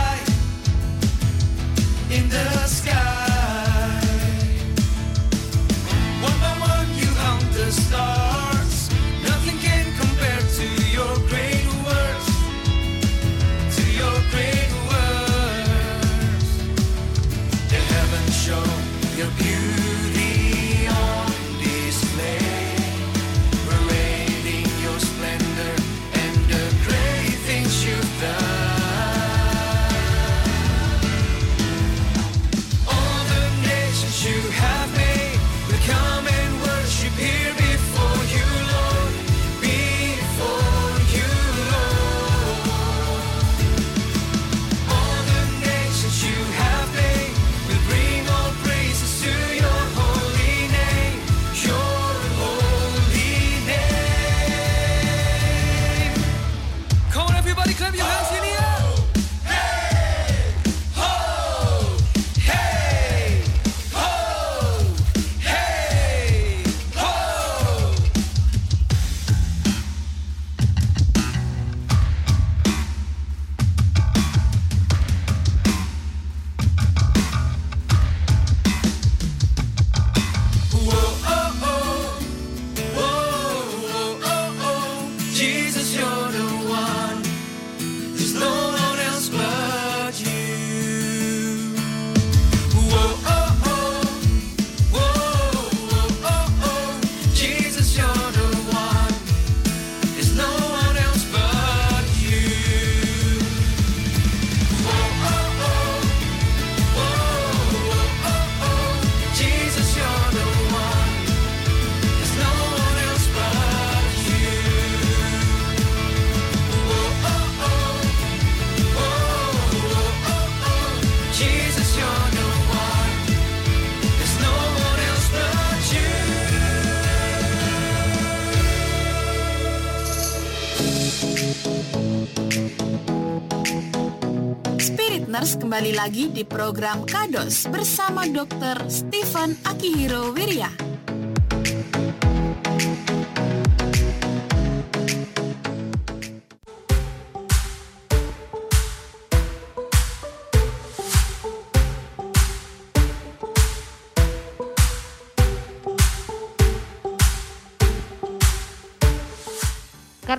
[135.93, 138.89] Lagi di program Kados bersama Dr.
[138.89, 140.82] Stephen Akihiro Wirya.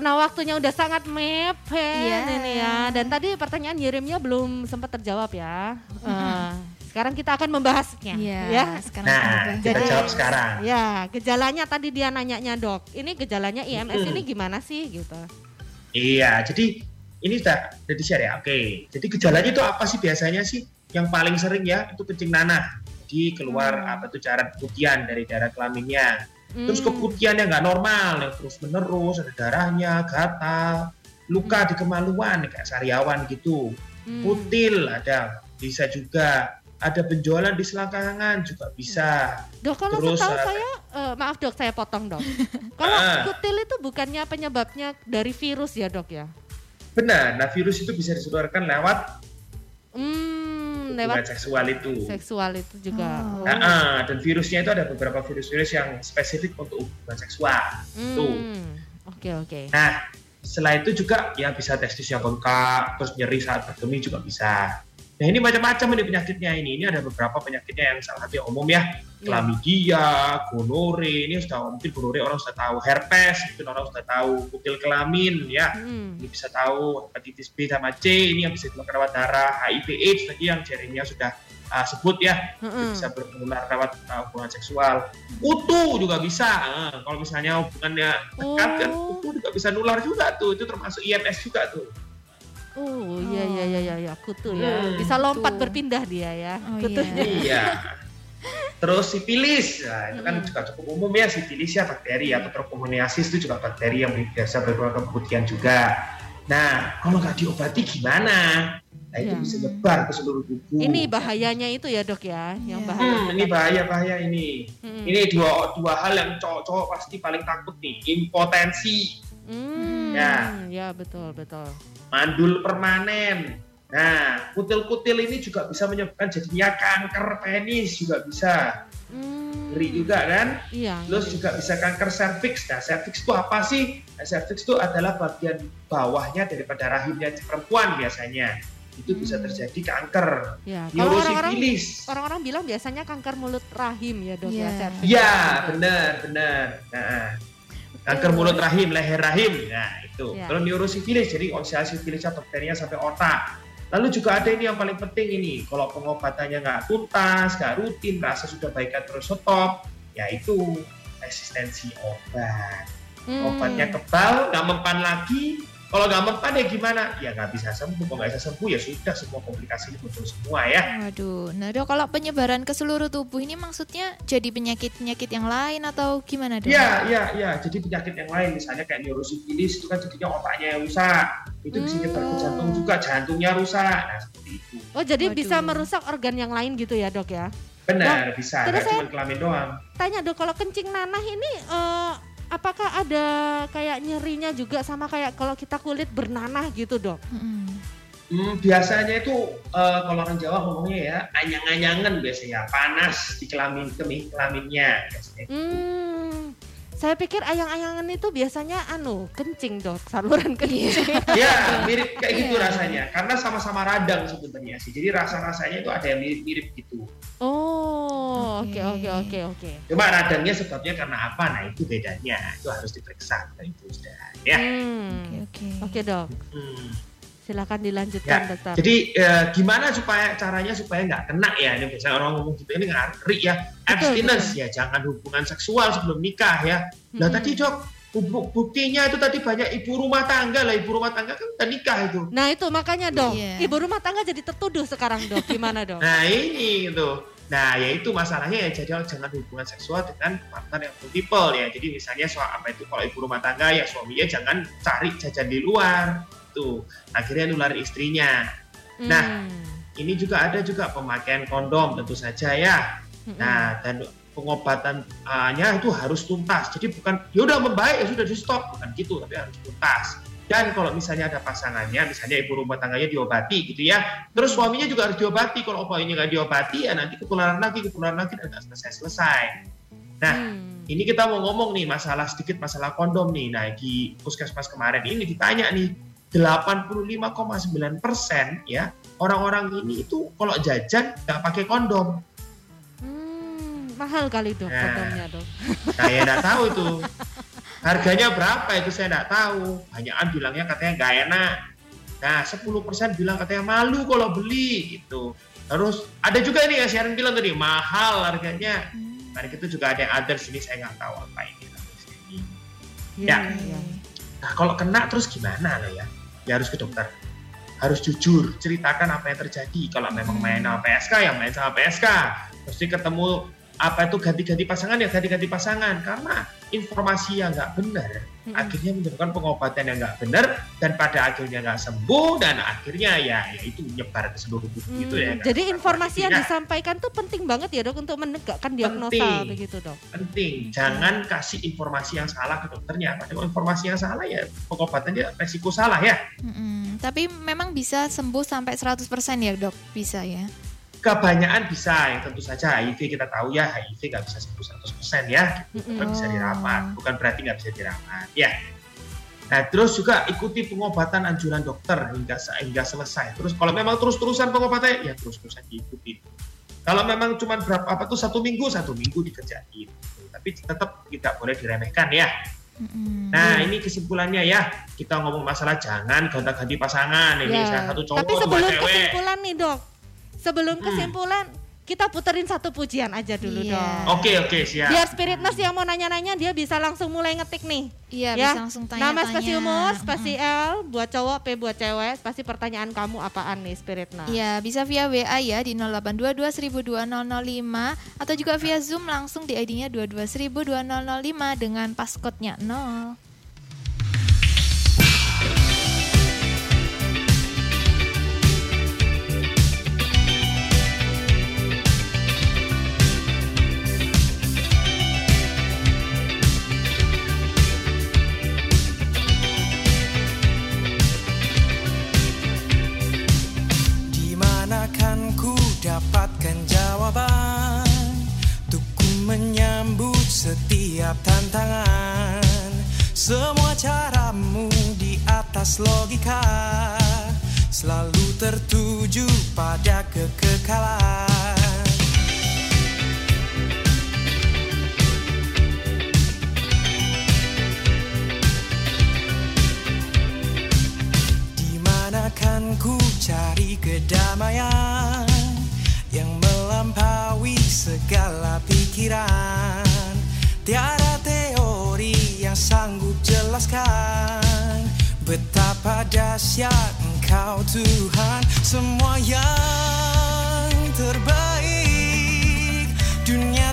[0.05, 2.29] Karena waktunya udah sangat mepet Iya.
[2.37, 2.93] ini ya.
[2.93, 5.81] Dan tadi pertanyaan Yeremia belum sempat terjawab ya.
[6.05, 6.51] Eh,
[6.93, 8.13] sekarang kita akan membahasnya.
[8.13, 8.65] Iya, Ya.
[8.85, 10.53] sekarang Nah, kita Jadi- jawab sekarang.
[10.61, 12.85] Ya, gejalanya tadi dia nanyanya dok.
[12.93, 15.17] Ini gejalanya IMS ini gimana sih gitu?
[15.97, 16.85] Iya, jadi
[17.25, 18.37] ini sudah sudah di-share ya.
[18.37, 18.85] Oke.
[18.93, 20.69] Jadi gejalanya itu apa sih biasanya sih?
[20.93, 22.77] Yang paling sering ya itu kencing nanah.
[23.09, 23.89] Jadi keluar Hmm.
[23.89, 26.29] apa tuh cairan putihan dari daerah kelaminnya.
[26.55, 26.87] Terus Hmm.
[26.87, 30.95] keputihan yang nggak normal, yang terus menerus ada darahnya, gatal,
[31.27, 33.75] luka di kemaluan kayak sariawan gitu.
[34.07, 34.23] Hmm.
[34.23, 39.41] Kutil ada, bisa juga ada benjolan di selangkangan juga bisa.
[39.65, 42.21] Dok, kalau Terus, setahu eh, saya, eh, maaf dok, saya potong dok.
[42.81, 43.25] kalau Ah.
[43.27, 46.29] kutil itu bukannya penyebabnya dari virus ya dok ya?
[46.95, 49.27] Benar, nah virus itu bisa ditularkan lewat
[49.95, 50.54] Hmm,
[50.93, 51.93] lewat seksual itu.
[52.05, 53.09] seksual itu juga.
[53.41, 53.47] Oh.
[53.49, 57.65] Nah, ah, dan virusnya itu ada beberapa virus-virus yang spesifik untuk hubungan seksual.
[57.97, 58.29] tuh.
[58.29, 59.61] Hmm, Oke oke.
[59.73, 60.05] Nah,
[60.45, 64.85] setelah itu juga ya bisa testis yang bengkak, terus nyeri saat berkemih juga bisa.
[65.15, 66.71] Nah ini macam-macam ini penyakitnya ini.
[66.83, 68.83] Ini ada beberapa penyakitnya yang salah satu yang umum ya.
[68.83, 69.25] Iya.
[69.25, 70.07] Chlamydia,
[70.51, 72.77] gonore, ini sudah mungkin gonore orang sudah tahu.
[72.83, 74.33] Herpes, mungkin orang sudah tahu.
[74.51, 75.71] Kutil kelamin ya.
[75.71, 76.19] Hmm.
[76.19, 79.53] Ini bisa tahu hepatitis B sama C, ini yang bisa dilakukan lewat darah.
[79.71, 81.31] HIV AIDS tadi yang Jeremia sudah
[81.71, 82.59] uh, sebut ya.
[82.59, 82.93] Itu Mm-mm.
[82.93, 85.09] bisa bernular lewat uh, hubungan seksual.
[85.39, 86.51] Kutu juga bisa.
[86.51, 89.17] Ah, kalau misalnya hubungannya dekat kan Oh.
[89.23, 90.59] kutu juga bisa nular juga tuh.
[90.59, 91.87] Itu termasuk IMS juga tuh.
[92.75, 94.83] Oh iya iya iya iya ya, kutu ya.
[94.83, 95.61] Hmm, Bisa lompat kutu.
[95.63, 96.55] berpindah dia ya.
[96.59, 97.23] Oh, Kutunya.
[97.23, 97.65] Iya.
[98.77, 100.45] Terus sipilis, nah, itu kan Mm.
[100.45, 105.01] juga cukup umum ya sipilis ya bakteri atau tropomoniasis itu juga bakteri yang biasa berkeluarga
[105.01, 105.97] keputihan juga.
[106.45, 108.37] Nah, kalau nggak diobati gimana?
[108.85, 109.41] Nah itu Iya.
[109.41, 110.77] bisa nyebar ke seluruh tubuh.
[110.77, 112.89] Ini bahayanya itu ya dok ya, yang Iya.
[112.91, 113.15] bahaya.
[113.17, 114.69] Hmm, ini bahaya bahaya ini.
[114.85, 115.05] Hmm.
[115.07, 120.57] Ini dua dua hal yang cowok-cowok pasti paling takut nih, impotensi, Hmm, Ya.
[120.69, 121.69] ya betul betul.
[122.15, 123.59] Mandul permanen.
[123.91, 128.55] Nah, kutil-kutil ini juga bisa menyebabkan jadinya kanker penis juga bisa.
[129.11, 130.49] Hmm, Ngeri juga kan?
[130.75, 130.99] Iya.
[131.07, 132.67] Terus juga bisa kanker serviks.
[132.67, 134.03] Nah, serviks itu apa sih?
[134.19, 138.59] Nah, serviks itu adalah bagian bawahnya daripada rahimnya perempuan biasanya.
[138.99, 139.47] Itu bisa Hmm.
[139.47, 140.29] terjadi kanker.
[140.67, 141.55] Ya, kalau orang-orang
[142.11, 144.59] orang-orang bilang biasanya kanker mulut rahim ya dok ya.
[144.59, 144.71] Iya.
[144.79, 145.03] cervix.
[145.07, 145.33] Iya,
[145.71, 146.67] benar, benar.
[146.91, 147.23] Nah,
[148.05, 149.73] kanker mulut rahim, leher rahim.
[149.73, 150.37] Nah, itu.
[150.37, 150.47] Ya.
[150.47, 153.65] Kalau neurosifilis, jadi usia sifilisnya bakterinya sampai otak.
[153.93, 158.51] Lalu juga ada ini yang paling penting ini, kalau pengobatannya nggak tuntas, nggak rutin, rasa
[158.51, 159.87] sudah baikkan terus stop,
[160.19, 160.83] ya itu
[161.23, 162.91] resistensi obat.
[163.25, 163.55] Hmm.
[163.55, 165.63] Obatnya kebal, nggak mempan lagi.
[165.87, 167.03] Kalau nggak mempan ya gimana?
[167.19, 168.03] Ya nggak bisa sembuh.
[168.03, 170.83] Kalau nggak bisa sembuh ya sudah semua komplikasi muncul semua ya.
[171.01, 176.19] Waduh, nah dok kalau penyebaran ke seluruh tubuh ini maksudnya jadi penyakit-penyakit yang lain atau
[176.21, 176.67] gimana dok?
[176.67, 177.51] Iya, iya, iya.
[177.59, 181.25] Jadi penyakit yang lain, misalnya kayak neurosifilis itu kan jadinya otaknya yang rusak.
[181.63, 182.43] Itu bisa nyebar ke Hmm.
[182.43, 184.01] jantung juga, jantungnya rusak.
[184.05, 184.77] Nah, seperti itu.
[184.93, 185.39] Oh jadi Waduh.
[185.39, 187.49] bisa merusak organ yang lain gitu ya dok ya?
[187.85, 188.65] Benar, bisa.
[188.65, 189.71] terus Nggak cuma kelamin doang.
[189.95, 192.13] Tanya dok kalau kencing nanah ini eh,
[192.55, 193.27] apakah ada
[193.75, 197.19] kayak nyerinya juga sama kayak kalau kita kulit bernanah gitu dok?
[197.35, 197.67] Mm-mm.
[198.25, 204.33] Hmm, biasanya itu eh, kalau orang Jawa ngomongnya ya anyang-anyangan biasanya, panas di kelamin kemih
[204.33, 205.45] kelaminnya biasanya.
[205.53, 206.34] Hmm,
[206.95, 211.11] saya pikir ayang-ayangan itu biasanya anu kencing dok, saluran kencing.
[211.37, 211.53] ya,
[211.85, 212.65] mirip kayak gitu Iya.
[212.65, 213.03] rasanya.
[213.11, 214.91] Karena sama-sama radang sebenarnya sih.
[214.91, 217.05] Jadi rasa-rasanya itu ada yang mirip-mirip gitu.
[217.39, 219.05] Oh, oke Oke.
[219.05, 219.71] oke oke oke.
[219.87, 221.45] Cuma radangnya sebabnya karena apa?
[221.51, 222.39] Nah, itu bedanya.
[222.57, 223.53] Itu harus diperiksa.
[223.53, 224.15] Nah, itu sudah.
[224.45, 224.57] Ya.
[224.57, 226.01] Hmm, Oke Oke oke.
[226.05, 226.89] dok, Hmm.
[227.45, 228.75] Silakan Ya, dilanjutkan dokter.
[228.75, 231.77] jadi eh, gimana supaya caranya supaya nggak kena ya?
[231.77, 233.55] Ini biasanya orang ngomong gitu ini ngari ya.
[233.85, 236.89] Abstinence ya, jangan hubungan seksual sebelum nikah ya.
[237.13, 241.37] Nah tadi dok, bu- buktinya itu tadi banyak ibu rumah tangga lah, ibu rumah tangga
[241.37, 242.21] kan udah nikah itu.
[242.33, 243.61] Nah itu makanya dok, Iya.
[243.61, 246.01] ibu rumah tangga jadi tertuduh sekarang dok, gimana dok?
[246.01, 247.29] Nah ini gitu.
[247.45, 251.69] Nah ya itu masalahnya ya jadi jangan hubungan seksual dengan partner yang multiple ya.
[251.69, 255.61] Jadi misalnya soal apa itu kalau ibu rumah tangga ya suaminya jangan cari jajan di
[255.61, 256.25] luar
[256.55, 258.49] tuh akhirnya nular istrinya.
[259.03, 259.65] Nah, Hmm.
[259.95, 262.99] Ini juga ada juga pemakaian kondom tentu saja ya.
[263.31, 263.39] Mm-mm.
[263.39, 264.03] Nah, dan
[264.35, 266.75] pengobatannya itu harus tuntas.
[266.75, 270.19] Jadi bukan ya udah membaik ya sudah di stop bukan gitu, tapi harus tuntas.
[270.51, 275.09] Dan kalau misalnya ada pasangannya, misalnya ibu rumah tangganya diobati gitu ya, terus suaminya juga
[275.09, 275.63] harus diobati.
[275.63, 279.43] Kalau suaminya nggak diobati ya nanti ketularan lagi, ketularan lagi dan nggak selesai-selesai.
[280.21, 280.85] Nah, Hmm.
[280.91, 283.47] ini kita mau ngomong nih masalah sedikit masalah kondom nih.
[283.49, 285.95] Nah, di puskesmas kemarin ini ditanya nih
[286.35, 288.91] 85,9 persen ya
[289.23, 292.19] orang-orang ini itu kalau jajan nggak pakai kondom.
[292.99, 294.83] Hmm, mahal kali dok Nah.
[294.83, 295.47] kondomnya dok.
[295.95, 296.89] Saya nggak tahu itu
[297.87, 299.79] harganya berapa itu saya nggak tahu.
[299.95, 301.55] Banyakan bilangnya katanya nggak enak.
[302.19, 305.37] Nah 10% bilang katanya malu kalau beli gitu.
[305.65, 308.91] Terus ada juga nih yang Sharon bilang tadi mahal harganya.
[309.35, 311.63] Nah itu juga ada yang others ini saya nggak tahu apa ini.
[313.15, 313.39] Iya, Ya.
[313.55, 313.79] iya.
[314.43, 316.03] Nah kalau kena terus gimana lo ya?
[316.45, 317.09] Ya harus ke dokter.
[317.81, 319.83] Harus jujur, ceritakan apa yang terjadi.
[319.93, 322.07] Kalau memang main sama PSK, ya main sama PSK.
[322.65, 326.01] Mesti ketemu apa itu ganti-ganti pasangan ya ganti-ganti pasangan.
[326.01, 328.11] Karena informasi yang nggak benar
[328.45, 328.61] Mm-mm.
[328.61, 330.45] akhirnya menyebabkan pengobatan yang nggak benar
[330.77, 335.01] dan pada akhirnya nggak sembuh dan akhirnya ya, ya itu nyebar ke seluruh tubuh Hmm,
[335.01, 335.33] gitu ya.
[335.41, 339.49] Jadi informasi yang disampaikan tuh penting banget ya dok untuk menegakkan diagnosa Penting.
[339.49, 339.97] begitu dok.
[340.11, 343.17] penting jangan kasih informasi yang salah ke dokternya.
[343.23, 346.19] Kalau informasi yang salah ya pengobatannya resiko salah ya.
[346.43, 346.99] Mm-mm.
[347.01, 349.09] Tapi memang bisa sembuh sampai 100%
[349.41, 349.75] ya dok?
[349.95, 350.45] Bisa ya?
[351.05, 355.45] Kebanyakan bisa ya tentu saja HIV kita tahu ya HIV nggak bisa sembuh 100% ya.
[355.69, 355.85] Gitu.
[355.85, 356.01] Mm-mm.
[356.01, 358.49] Kan bisa dirawat bukan berarti nggak bisa dirawat ya.
[359.45, 363.37] Nah terus juga ikuti pengobatan anjuran dokter hingga hingga selesai.
[363.37, 366.25] Terus kalau memang terus-terusan pengobatannya ya terus-terusan diikuti
[366.81, 369.89] kalau memang cuma berapa apa tuh satu minggu satu minggu dikerjain.
[370.33, 372.29] Tapi tetap tidak boleh diremehkan ya.
[373.31, 374.67] Nah ini kesimpulannya ya.
[374.93, 377.71] Kita ngomong masalah jangan gonta-ganti pasangan ini Ya.
[377.71, 378.83] salah satu cowok Tapi sebelum cewek.
[378.83, 379.79] kesimpulan nih dok,
[380.45, 380.85] sebelum Hmm.
[380.85, 381.49] kesimpulan
[381.85, 383.77] kita puterin satu pujian aja dulu Iya.
[383.77, 384.17] dok.
[384.17, 387.93] oke oke siap Biar spirit nurse yang mau nanya-nanya dia bisa langsung mulai ngetik nih.
[388.09, 388.49] Iya ya.
[388.51, 389.13] bisa langsung tanya-tanya.
[389.13, 390.49] Nama spasi umur, spasi Mm-mm.
[390.65, 394.33] L, buat cowok, P buat cewek, spasi pertanyaan kamu apaan nih spirit nurse?
[394.33, 399.89] Iya, bisa via WA ya di 0822 1002 atau juga via Zoom langsung di ID-nya
[399.89, 400.25] 22
[400.65, 400.73] 2005
[401.55, 403.21] dengan passcode-nya 0.
[431.55, 432.75] Tantangan
[433.15, 434.67] Semua caramu
[434.99, 436.43] di atas logika
[437.75, 441.91] Selalu tertuju pada kekekalan.
[451.59, 455.27] Di mana kan ku cari kedamaian
[456.15, 460.15] yang melampaui segala pikiran.
[460.63, 461.04] Tiada
[462.55, 464.87] sanggup jelaskan
[465.25, 468.45] Betapa dahsyat engkau Tuhan.
[468.61, 472.93] Semua yang terbaik
[473.25, 473.64] Dunia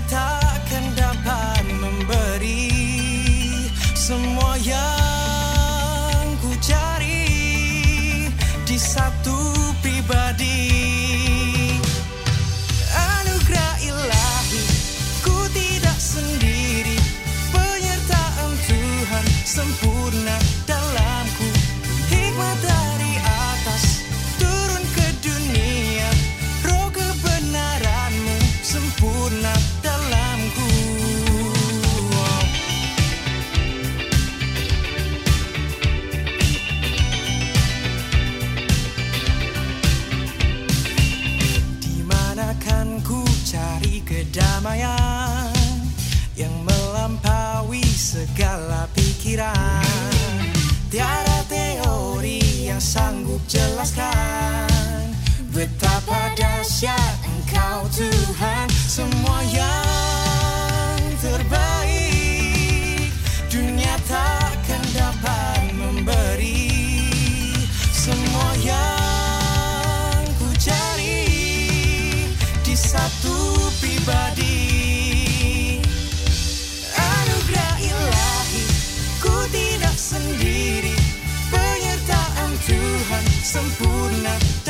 [46.38, 49.82] yang melampaui segala pikiran.
[50.86, 54.68] Tiada teori yang sanggup jelaskan
[55.50, 58.68] Betapa dahsyat engkau Tuhan.
[58.70, 63.10] Semua yang terbaik
[63.50, 66.70] Dunia takkan dapat memberi.
[67.96, 71.26] Semua yang ku cari
[72.62, 74.51] Di satu pribadi
[83.52, 84.61] Sempurna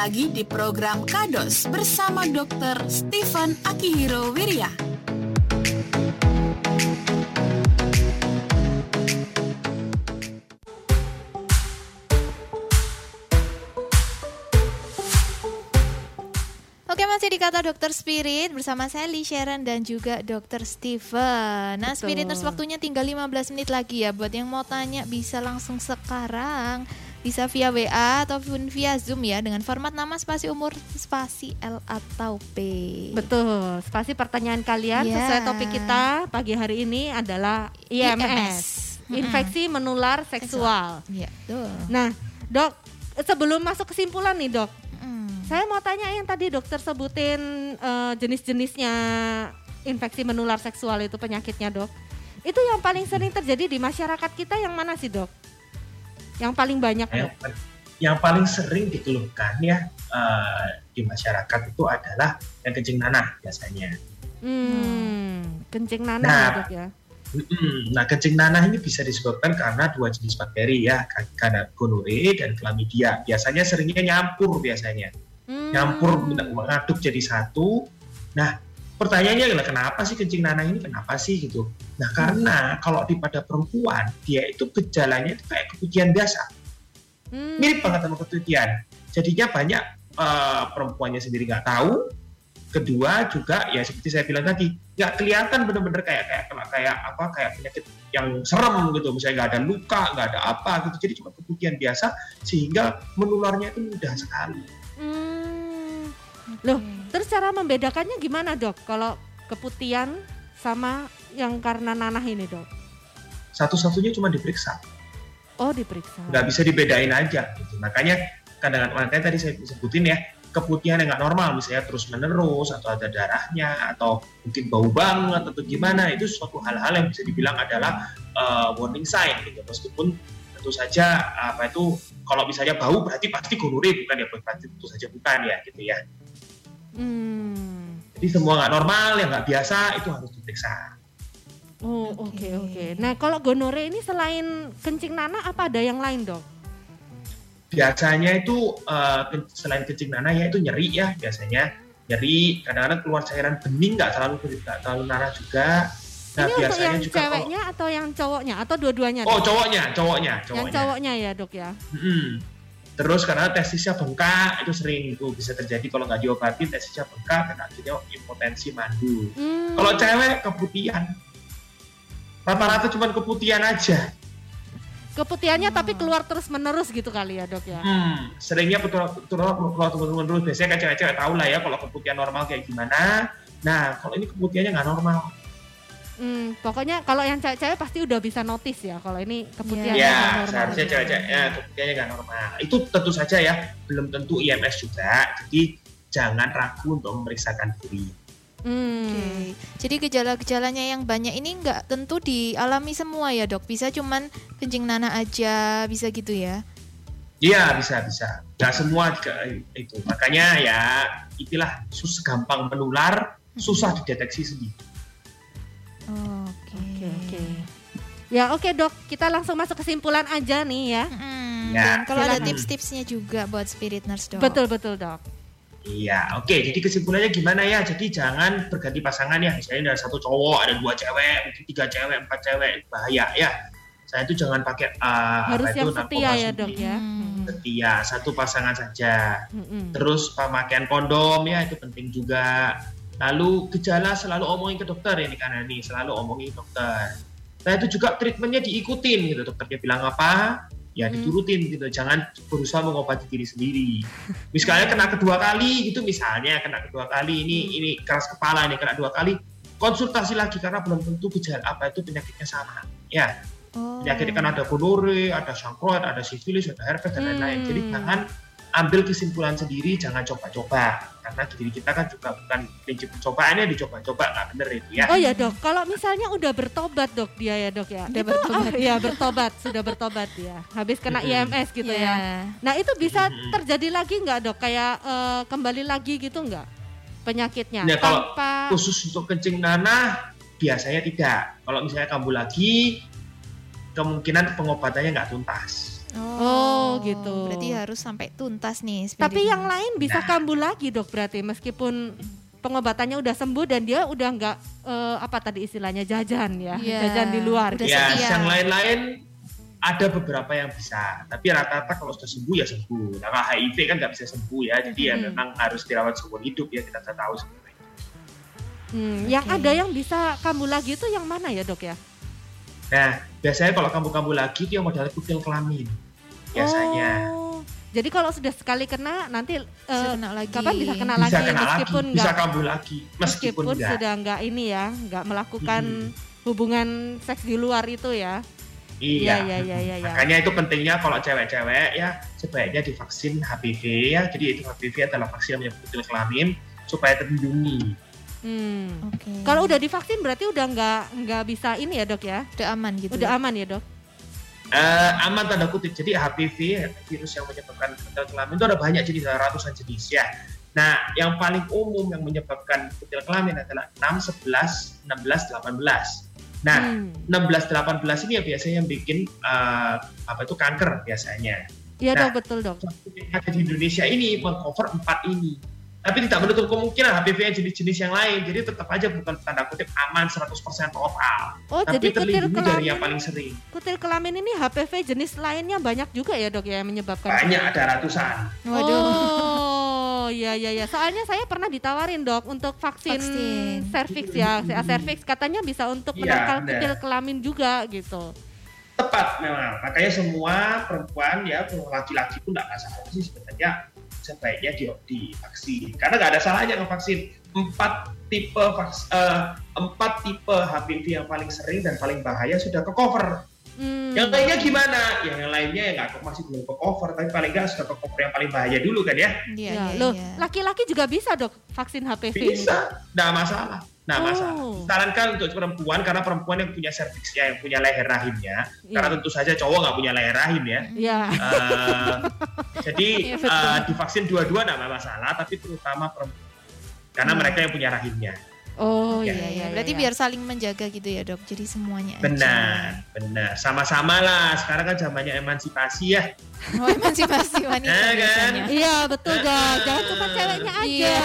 [0.00, 2.88] lagi di program Kados bersama Dr.
[2.88, 4.72] Stephen Akihiro Wirya.
[16.88, 21.76] Oke masih di kata Dokter Spirit bersama Sally, Sharon dan juga Dokter Steven.
[21.76, 22.08] Nah Betul.
[22.08, 26.88] Spiriters waktunya tinggal 15 menit lagi ya Buat yang mau tanya bisa langsung sekarang
[27.20, 32.40] Bisa via WA ataupun via Zoom ya Dengan format nama spasi umur spasi L atau
[32.52, 32.58] P
[33.12, 33.84] Betul.
[33.84, 35.20] Spasi pertanyaan kalian Ya.
[35.20, 38.66] sesuai topik kita pagi hari ini adalah IMS, IMS.
[39.10, 41.04] infeksi menular seksual.
[41.06, 42.08] Iya tuh Nah,
[42.46, 42.72] Dok,
[43.20, 44.70] sebelum masuk kesimpulan nih, Dok.
[44.98, 45.44] Mm.
[45.44, 47.40] Saya mau tanya yang tadi dokter sebutin
[47.74, 48.92] eh, jenis-jenisnya
[49.84, 51.90] infeksi menular seksual itu penyakitnya, Dok.
[52.40, 55.28] Itu yang paling sering terjadi di masyarakat kita yang mana sih, Dok?
[56.40, 57.52] Yang paling banyak, yang, Dok?
[58.00, 63.92] yang paling sering dikeluhkan ya eh, di masyarakat itu adalah yang kencing nanah biasanya.
[64.40, 66.40] Hmm, kencing nanah Nah.
[66.40, 66.86] ya, Dok ya.
[67.94, 71.06] Nah, kencing nanah ini bisa disebabkan karena dua jenis bakteri ya,
[71.38, 73.22] karena gonore dan chlamydia.
[73.22, 75.14] Biasanya seringnya nyampur biasanya.
[75.46, 75.70] Hmm.
[75.70, 77.86] Nyampur mengaduk jadi satu.
[78.34, 78.58] Nah,
[79.00, 81.72] pertanyaannya adalah kenapa sih kencing nanah ini kenapa sih gitu?
[81.96, 86.40] Nah, karena kalau di pada perempuan dia itu gejalanya itu kayak keputihan biasa.
[87.32, 87.56] Hmm.
[87.56, 88.68] Mirip banget sama keputihan.
[89.16, 89.82] Jadinya banyak
[90.20, 92.12] eh, perempuannya sendiri nggak tahu.
[92.70, 97.24] Kedua juga ya seperti saya bilang tadi nggak kelihatan bener-bener kayak kayak kayak, kayak apa
[97.34, 97.84] kayak penyakit
[98.14, 102.14] yang serem gitu misalnya nggak ada luka nggak ada apa gitu jadi cuma keputihan biasa
[102.46, 104.62] sehingga menularnya itu mudah sekali
[105.00, 105.29] Hmm.
[106.60, 106.78] Loh,
[107.08, 108.84] terus cara membedakannya gimana, Dok?
[108.84, 109.14] Kalau
[109.46, 110.12] keputihan
[110.54, 112.82] sama yang karena nanah ini, Dok?
[113.50, 114.78] satu-satunya cuma diperiksa
[115.60, 116.24] Oh, diperiksa.
[116.32, 118.16] nggak bisa dibedain aja gitu makanya
[118.56, 120.16] kadang makanya tadi saya sebutin ya
[120.48, 125.60] keputihan yang nggak normal misalnya terus menerus atau ada darahnya atau mungkin bau banget atau
[125.60, 130.16] gimana itu suatu hal-hal yang bisa dibilang adalah uh, warning sign gitu meskipun
[130.56, 131.92] tentu saja apa itu
[132.24, 135.96] kalau misalnya bau berarti pasti gonore bukan ya berarti tentu saja bukan ya gitu ya
[136.92, 137.98] Hmm.
[138.16, 140.98] jadi semua nggak normal yang nggak biasa itu harus diperiksa
[141.80, 142.48] Oh, oke Oke.
[142.52, 142.86] oke.
[143.00, 144.44] Nah, kalau gonore ini selain
[144.76, 146.44] kencing nanah apa ada yang lain, Dok?
[147.70, 151.70] biasanya itu uh, selain kencing nanah ya itu nyeri ya biasanya
[152.04, 155.86] nyeri kadang-kadang keluar cairan bening nggak terlalu nggak terlalu nanah juga
[156.30, 159.22] nah ini untuk biasanya yang juga kalau- ceweknya atau yang cowoknya atau dua-duanya?
[159.22, 159.44] oh Dok?
[159.46, 161.70] cowoknya cowoknya yang cowoknya cowoknya ya, Dok ya.
[161.94, 162.22] Mm-mm.
[162.94, 167.58] Terus karena testisnya bengkak itu sering itu bisa terjadi kalau nggak diobatin testisnya bengkak dan
[167.64, 169.72] akhirnya impotensi mandu Hmm.
[169.78, 171.04] kalau cewek keputihan
[172.44, 174.12] rata-rata cuma keputihan aja
[175.10, 177.82] keputihannya tapi keluar terus-menerus gitu kali ya, Dok ya.
[177.82, 182.64] Hmm, seringnya keluar teman-teman dulu biasanya kan cewek-cewek tahu lah ya kalau keputihan normal kayak
[182.64, 183.28] gimana.
[183.60, 185.18] Nah, kalau ini keputihannya nggak normal.
[186.20, 190.20] Hmm, pokoknya kalau yang cewek-cewek pasti udah bisa notice ya kalau ini keputihannya Iya, nggak
[190.20, 190.48] Ya, normal.
[190.52, 192.48] seharusnya cewek-cewek ya, keputihannya nggak normal.
[192.60, 193.54] Itu tentu saja ya,
[193.88, 195.32] belum tentu IMS juga.
[195.40, 195.80] Jadi
[196.12, 198.04] jangan ragu untuk memeriksakan diri.
[198.60, 199.08] Hmm.
[199.08, 203.64] Oke, jadi gejala-gejalanya yang banyak ini nggak tentu dialami semua ya dok.
[203.64, 204.28] Bisa cuman
[204.60, 206.60] kencing nanah aja, bisa gitu ya?
[207.40, 208.44] Iya, bisa bisa.
[208.60, 209.32] Nggak semua juga
[209.72, 209.96] itu.
[210.04, 210.80] Makanya ya,
[211.40, 214.76] itulah sus gampang menular, susah dideteksi sendiri.
[216.10, 216.76] Oke.
[216.76, 217.42] Oke oke.
[218.30, 221.04] Ya oke dok, kita langsung masuk kesimpulan aja nih ya.
[221.10, 221.74] Mm-mm.
[221.74, 224.38] Ya, Dan kalau ada tips-tipsnya juga buat spirit nurse dok.
[224.38, 225.18] Betul betul dok.
[225.80, 226.52] Iya, oke.
[226.52, 227.80] Jadi kesimpulannya gimana ya?
[227.80, 229.56] Jadi jangan berganti pasangan ya.
[229.56, 233.50] Misalnya ada satu cowok, ada dua cewek, mungkin tiga cewek, empat cewek, bahaya ya.
[234.04, 236.96] Saya itu jangan pakai uh, Harus apa yang itu, setia ya dok ya.
[236.98, 237.46] Hmm.
[237.48, 239.46] Setia, satu pasangan saja.
[239.50, 239.94] Mm-mm.
[239.96, 242.76] Terus pemakaian kondom ya itu penting juga.
[243.20, 247.20] Lalu gejala selalu omongin ke dokter ini karena ini selalu omongin ke dokter.
[247.60, 251.14] Nah itu juga treatmentnya diikutin gitu dokternya bilang apa ya Hmm.
[251.22, 254.02] diturutin gitu jangan berusaha mengobati diri sendiri
[254.50, 257.76] misalnya kena kedua kali gitu misalnya kena kedua kali ini Hmm.
[257.78, 259.38] ini keras kepala ini kena dua kali
[259.78, 263.38] konsultasi lagi karena belum tentu gejala apa itu penyakitnya sama ya
[263.70, 264.02] Oh.
[264.02, 267.62] penyakit kan ada gonore, ada sangkroid, ada sifilis, ada herpes dan lain-lain.
[267.62, 267.68] Hmm.
[267.70, 268.18] Jadi jangan
[268.72, 271.10] ambil kesimpulan sendiri, jangan coba-coba.
[271.20, 275.04] Karena diri kita kan juga bukan prinsip percobaannya dicoba-coba nggak bener itu ya.
[275.06, 278.04] Oh ya dok, kalau misalnya udah bertobat dok dia ya dok ya.
[278.10, 278.72] Udah Itu, bertobat.
[278.82, 280.56] Iya bertobat, sudah bertobat dia.
[280.74, 281.22] Habis kena.
[281.22, 282.14] IMS gitu Iya.
[282.14, 282.14] ya.
[282.64, 284.56] Nah itu bisa terjadi lagi nggak dok?
[284.58, 286.66] Kayak eh, kembali lagi gitu nggak
[287.22, 287.84] penyakitnya?
[287.86, 291.42] Nah, kalau Tanpa Khusus untuk kencing nanah biasanya tidak.
[291.62, 293.00] Kalau misalnya kambuh lagi,
[293.94, 295.89] kemungkinan pengobatannya nggak tuntas.
[296.16, 297.46] Oh, gitu.
[297.46, 299.06] Berarti harus sampai tuntas nih.
[299.12, 302.18] Tapi yang lain bisa kambuh lagi dok berarti meskipun
[302.58, 307.28] pengobatannya udah sembuh dan dia udah nggak eh, apa tadi istilahnya jajan ya, Iya, jajan
[307.30, 307.72] di luar.
[307.72, 308.28] udah ya, setia.
[308.32, 309.00] yang lain-lain
[309.80, 313.16] ada beberapa yang bisa, tapi rata-rata kalau sudah sembuh ya sembuh.
[313.16, 315.24] Nah, HIV kan nggak bisa sembuh ya, jadi ya Hmm.
[315.32, 317.76] memang harus dirawat seumur hidup ya kita tahu sebenarnya.
[318.90, 319.54] Hmm, Yang Oke.
[319.56, 321.96] ada yang bisa kambuh lagi itu yang mana ya dok ya?
[322.90, 325.86] Nah, biasanya kalau kambuh-kambuh lagi yang modal kutil kelamin.
[326.50, 327.30] Biasanya.
[327.30, 327.62] Oh,
[327.94, 330.50] jadi kalau sudah sekali kena nanti Bisa eh, kena lagi.
[330.50, 333.90] kapan bisa kena bisa lagi kena meskipun lagi, bisa kambuh lagi, meskipun, meskipun enggak.
[333.94, 335.84] sudah nggak ini ya, nggak melakukan
[336.46, 336.88] hubungan
[337.22, 338.42] seks di luar itu ya.
[339.00, 339.48] Iya.
[339.48, 340.12] Iya, iya, iya, iya.
[340.12, 343.82] Makanya itu pentingnya kalau cewek-cewek ya sebaiknya divaksin HPV
[344.12, 344.28] ya.
[344.28, 346.52] Jadi itu HPV adalah vaksin yang menyebut kelamin
[346.84, 347.96] supaya terlindungi.
[348.40, 348.88] Hmm.
[349.12, 349.44] Oke.
[349.44, 352.48] Kalau udah divaksin berarti udah nggak nggak bisa ini ya dok ya?
[352.48, 353.12] udah aman gitu.
[353.16, 353.82] Udah aman ya dok?
[354.70, 355.92] Eh, aman tanda kutip.
[355.92, 356.58] Jadi HPV
[357.04, 360.22] virus yang menyebabkan kutil kelamin itu ada banyak jenis, ada ratusan jenis ya.
[360.70, 366.30] Nah, yang paling umum yang menyebabkan kutil kelamin adalah 6, 11, 16, 18.
[366.62, 367.10] Nah, Hmm.
[367.26, 371.66] 16, 18 ini ya biasanya yang bikin eh, apa itu kanker biasanya.
[371.98, 372.30] Iya Nah.
[372.30, 372.78] dok betul dok.
[373.12, 375.58] yang ada di Indonesia ini mengcover empat ini.
[376.00, 378.40] Tapi tidak menutup kemungkinan HPV yang jenis-jenis yang lain.
[378.42, 380.48] Jadi tetap aja bukan tanda kutip aman 100%
[380.88, 381.42] total.
[381.68, 383.52] Oh Tapi jadi kutil terlindungi dari kelamin yang paling sering.
[383.68, 387.28] kutil kelamin ini HPV jenis lainnya banyak juga ya dok ya yang menyebabkan.
[387.28, 388.34] Banyak ada ratusan.
[388.64, 388.96] Waduh.
[388.96, 390.88] Oh, iya iya ya.
[390.88, 393.92] Soalnya saya pernah ditawarin dok untuk vaksin, Vaksin.
[393.92, 398.32] cervix ya, CA cervix katanya bisa untuk Iya, menangkal kutil kelamin juga gitu.
[398.96, 399.80] Tepat memang.
[399.80, 403.88] Makanya semua perempuan ya, laki-laki pun tidak masalah sih sebenarnya
[404.30, 405.90] sebaiknya di, divaksin.
[405.98, 411.82] Karena nggak ada salahnya ngevaksin empat tipe vaks, eh, empat tipe HPV yang paling sering
[411.82, 413.42] dan paling bahaya sudah ke cover.
[413.80, 414.12] Hmm.
[414.12, 415.00] Yang lainnya gimana?
[415.24, 418.18] Ya, yang lainnya ya nggak masih belum ke cover, tapi paling nggak sudah ke cover
[418.20, 419.30] yang paling bahaya dulu kan ya.
[419.56, 420.28] Iya, Ya, iya, loh, iya.
[420.38, 422.54] laki-laki juga bisa dok vaksin HPV ini.
[422.54, 423.80] Bisa, nggak masalah.
[424.10, 424.26] Nggak Oh.
[424.26, 424.54] masalah.
[424.82, 428.66] Sarankan untuk perempuan karena perempuan yang punya serviksnya, yang punya leher rahimnya.
[428.82, 429.14] Karena Iya.
[429.14, 430.80] tentu saja cowok nggak punya leher rahim ya.
[430.90, 431.18] Iya.
[431.30, 432.14] Eh,
[432.82, 433.54] jadi Iya, betul.
[433.70, 436.42] eh, divaksin dua-dua nggak masalah, tapi terutama perempuan.
[437.10, 437.40] Karena Hmm.
[437.40, 438.32] mereka yang punya rahimnya.
[438.80, 439.36] Oh Ya.
[439.36, 439.66] iya iya.
[439.76, 440.00] Berarti iya.
[440.00, 441.44] biar saling menjaga gitu ya dok.
[441.44, 442.16] Jadi semuanya.
[442.16, 442.24] aja.
[442.24, 442.76] Benar,
[443.12, 443.50] benar.
[443.60, 444.56] Sama-sama lah.
[444.56, 446.32] Sekarang kan zamannya emansipasi ya.
[446.80, 448.52] Oh emansipasi wanita Ya, kan?
[448.72, 449.74] Iya betul dok.
[449.84, 450.88] Jangan cuma ceweknya aja.
[450.88, 451.20] Iya,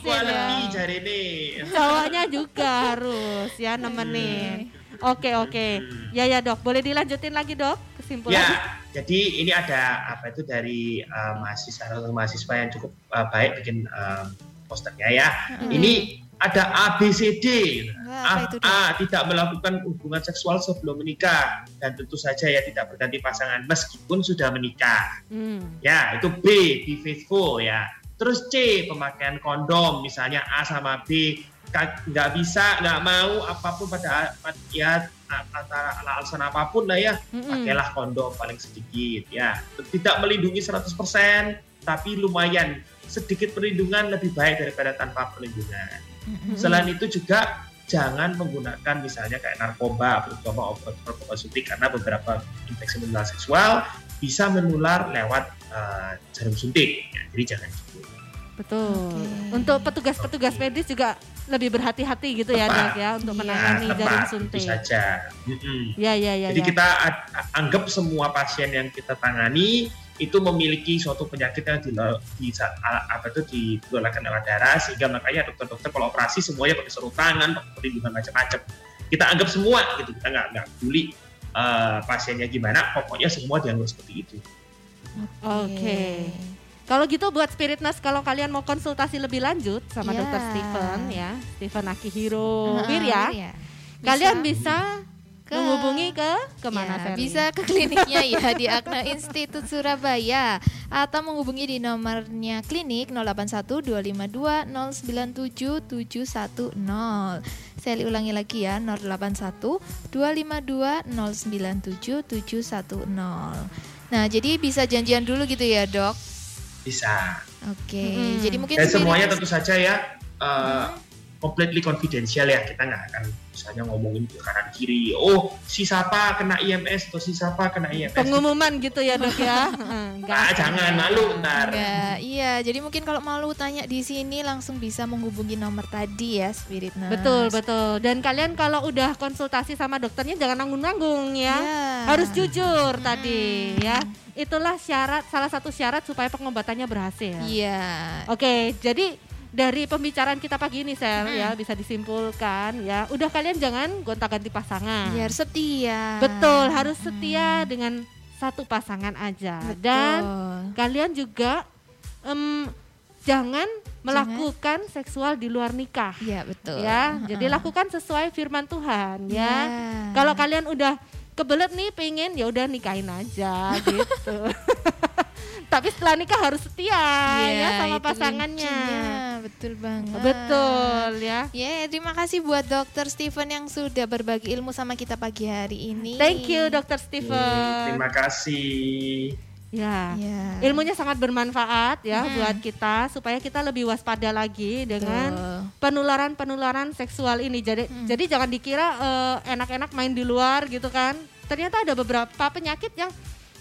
[0.00, 0.18] ya.
[0.24, 1.22] lebih jari ini.
[1.68, 4.72] Cowoknya juga harus ya nemenin.
[5.04, 5.84] Oke oke.
[6.16, 6.64] Ya ya dok.
[6.64, 8.40] Boleh dilanjutin lagi dok kesimpulan?
[8.40, 8.48] Ya,
[8.96, 13.84] jadi ini ada apa itu dari eh, mahasiswa atau mahasiswa yang cukup eh, baik bikin
[13.84, 14.24] eh,
[14.66, 15.28] posternya ya.
[15.60, 15.68] Hmm.
[15.70, 17.46] Ini ada ABCD.
[18.04, 18.92] Wah, apa A?
[18.92, 24.20] A, tidak melakukan hubungan seksual sebelum menikah dan tentu saja ya tidak berganti pasangan meskipun
[24.20, 25.24] sudah menikah.
[25.32, 25.80] Hmm.
[25.80, 26.46] Ya, itu B,
[26.84, 27.88] be faithful ya.
[28.16, 31.40] Terus C, pemakaian kondom, misalnya A sama B
[32.08, 34.32] nggak bisa, nggak mau apa pun pada
[34.72, 37.50] ya antara alasan apa pun lah ya, Mm-mm.
[37.50, 39.60] pakailah kondom paling sedikit ya.
[39.76, 40.86] Tidak melindungi 100%,
[41.84, 46.05] tapi lumayan sedikit perlindungan lebih baik daripada tanpa perlindungan.
[46.26, 46.58] Mm-mm.
[46.58, 53.22] Selain itu juga jangan menggunakan misalnya kayak narkoba, terutama obat-obat suntik karena beberapa infeksi menular
[53.22, 53.86] seksual
[54.18, 57.06] bisa menular lewat eh, jarum suntik.
[57.14, 57.98] Ya, jadi jangan gitu.
[58.56, 59.12] Betul.
[59.12, 59.52] Oke.
[59.52, 61.14] Untuk petugas-petugas medis juga
[61.46, 62.78] lebih berhati-hati gitu ya Tepat.
[62.80, 63.40] dok ya untuk Iya.
[63.44, 64.62] menangani jarum tepat, suntik.
[64.64, 65.02] itu saja.
[65.46, 65.80] Mm-mm.
[65.94, 66.48] Ya ya ya.
[66.50, 66.68] Jadi ya.
[66.74, 66.86] kita
[67.54, 74.24] anggap semua pasien yang kita tangani itu memiliki suatu penyakit yang di, apa itu ditularkan
[74.24, 78.60] lewat darah sehingga makanya dokter-dokter kalau operasi semuanya pakai sarung tangan, pakai perlindungan macam-macam.
[79.06, 81.02] Kita anggap semua gitu, kita nggak nggak peduli
[81.52, 84.36] eh, pasiennya gimana, pokoknya semua dianggap seperti itu.
[85.44, 86.32] Oke.
[86.86, 90.22] Kalau gitu buat Spirit Nurse kalau kalian mau konsultasi lebih lanjut sama Ya.
[90.22, 93.52] Dokter Steven ya, Steven Akihiro Wirya, iya.
[94.06, 94.76] kalian Bisa bisa
[95.46, 97.16] ke- menghubungi ke ke mana Ya, Ferry?
[97.16, 104.66] bisa ke kliniknya ya di Akna Institut Surabaya atau menghubungi di nomornya klinik 081 252
[104.66, 106.74] 097 710.
[107.76, 109.78] Saya ulangi lagi ya 081
[110.10, 113.06] 252 097 710.
[114.06, 116.14] Nah, jadi bisa janjian dulu gitu ya, Dok.
[116.82, 117.42] Bisa.
[117.66, 117.98] Oke.
[117.98, 118.38] Mm-mm.
[118.40, 119.94] Jadi mungkin Dan semuanya spirit- tentu saja ya
[120.36, 120.86] eh,
[121.46, 123.22] completely confidential ya kita nggak akan
[123.56, 128.12] misalnya ngomongin ke kanan kiri oh si siapa kena IMS atau si siapa kena IMS
[128.12, 129.70] Pengumuman gitu ya dok ya.
[129.80, 130.36] Heeh, enggak.
[130.36, 132.60] ah, jangan malu ntar Enggak, iya.
[132.60, 137.16] Jadi mungkin kalau malu tanya di sini langsung bisa menghubungi nomor tadi ya Spirit Nurse.
[137.16, 137.90] Betul betul.
[138.04, 141.56] Dan kalian kalau udah konsultasi sama dokternya jangan nanggung-nanggung ya.
[141.56, 141.84] Iya.
[142.12, 144.04] Harus jujur tadi ya.
[144.36, 147.40] Itulah syarat salah satu syarat supaya pengobatannya berhasil.
[147.48, 148.28] Iya.
[148.28, 149.16] Oke, jadi
[149.52, 153.06] dari pembicaraan kita pagi ini Sel ya bisa disimpulkan ya.
[153.10, 155.12] Udah kalian jangan gonta-ganti pasangan.
[155.12, 156.20] Biar setia.
[156.22, 158.02] Betul, harus setia dengan
[158.36, 159.60] satu pasangan aja.
[159.80, 160.60] Dan Betul.
[160.76, 161.64] kalian juga
[162.24, 162.68] em,
[163.24, 163.66] jangan
[164.06, 166.14] melakukan seksual di luar nikah.
[166.22, 166.78] Iya betul.
[166.78, 169.42] Ya, jadi lakukan sesuai firman Tuhan ya.
[169.42, 169.54] Ya.
[170.14, 170.94] Kalau kalian udah
[171.36, 174.36] kebelet nih pengen ya udah nikahin aja gitu.
[175.76, 178.64] Tapi setelah nikah harus setia ya Iya, sama pasangannya.
[178.64, 179.04] lucunya.
[179.44, 180.20] Betul banget.
[180.24, 181.40] Betul ya.
[181.52, 186.16] Ya, terima kasih buat Dokter Steven yang sudah berbagi ilmu sama kita pagi hari ini.
[186.16, 187.92] Thank you Dokter Steven.
[187.92, 189.36] terima kasih
[189.68, 190.16] Ya.
[190.16, 190.62] Ya.
[190.64, 195.36] Ilmunya sangat bermanfaat ya buat kita supaya kita lebih waspada lagi dengan
[195.76, 197.60] penularan-penularan seksual ini.
[197.60, 201.18] Jadi jadi jangan dikira eh, enak-enak main di luar gitu kan.
[201.44, 203.12] Ternyata ada beberapa penyakit yang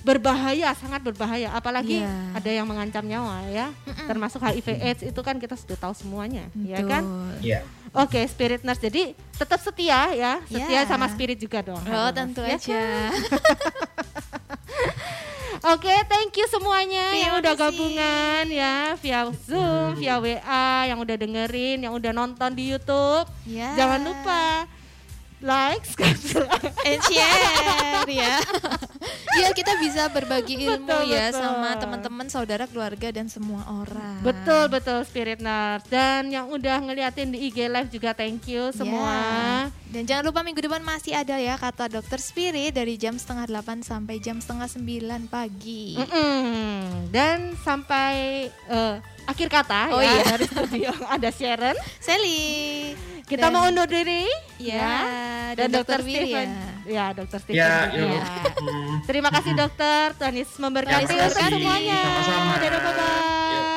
[0.05, 1.49] berbahaya, sangat berbahaya.
[1.51, 2.13] Apalagi Iya.
[2.31, 3.73] ada yang mengancam nyawa ya.
[4.05, 7.01] Termasuk HIV AIDS itu kan kita sudah tahu semuanya, ya kan?
[7.01, 7.33] Betul.
[7.41, 7.59] ya
[7.95, 8.83] Oke, Spirit Nurse.
[8.83, 9.03] Jadi
[9.33, 10.85] tetap setia ya, setia Ya.
[10.85, 11.79] sama Spirit juga dong.
[11.79, 12.81] Oh, Harus, tentu ya aja.
[15.65, 17.63] Oke, thank you semuanya Terima yang udah kasih.
[17.65, 23.25] gabungan ya via Zoom, via WA, yang udah dengerin, yang udah nonton di YouTube.
[23.47, 23.73] Ya.
[23.73, 24.69] Jangan lupa
[25.41, 26.73] like, subscribe.
[26.87, 28.39] and share ya.
[29.35, 31.43] Iya kita bisa berbagi ilmu Betul, ya betul.
[31.43, 34.23] sama teman-teman, saudara, keluarga dan semua orang.
[34.23, 39.11] Betul betul Spirit Nurse dan yang udah ngeliatin di IG Live juga thank you semua.
[39.11, 39.59] Ya.
[39.91, 43.83] Dan jangan lupa minggu depan masih ada ya kata dokter Spirit dari jam setengah 8
[43.83, 45.99] sampai jam setengah 9 pagi.
[45.99, 47.11] Mm-mm.
[47.11, 50.23] Dan sampai eh, akhir kata Oh ya iya.
[50.27, 51.75] dari studio ada Sharon.
[51.97, 52.93] Sally.
[53.23, 55.01] Kita Dan- mau undur diri Ya,
[55.51, 55.99] dan, dan Dokter.
[55.99, 56.49] Steven.
[56.85, 57.57] Ya, Dokter Steven.
[57.57, 58.21] ya yuk
[58.55, 59.01] Hmm.
[59.03, 61.53] Terima kasih dokter, Tuhan Yesus memberkati Terima untuk kasih.
[61.53, 62.01] semuanya.
[62.01, 62.53] Sama-sama.
[62.55, 63.74] Dadah, bye-bye.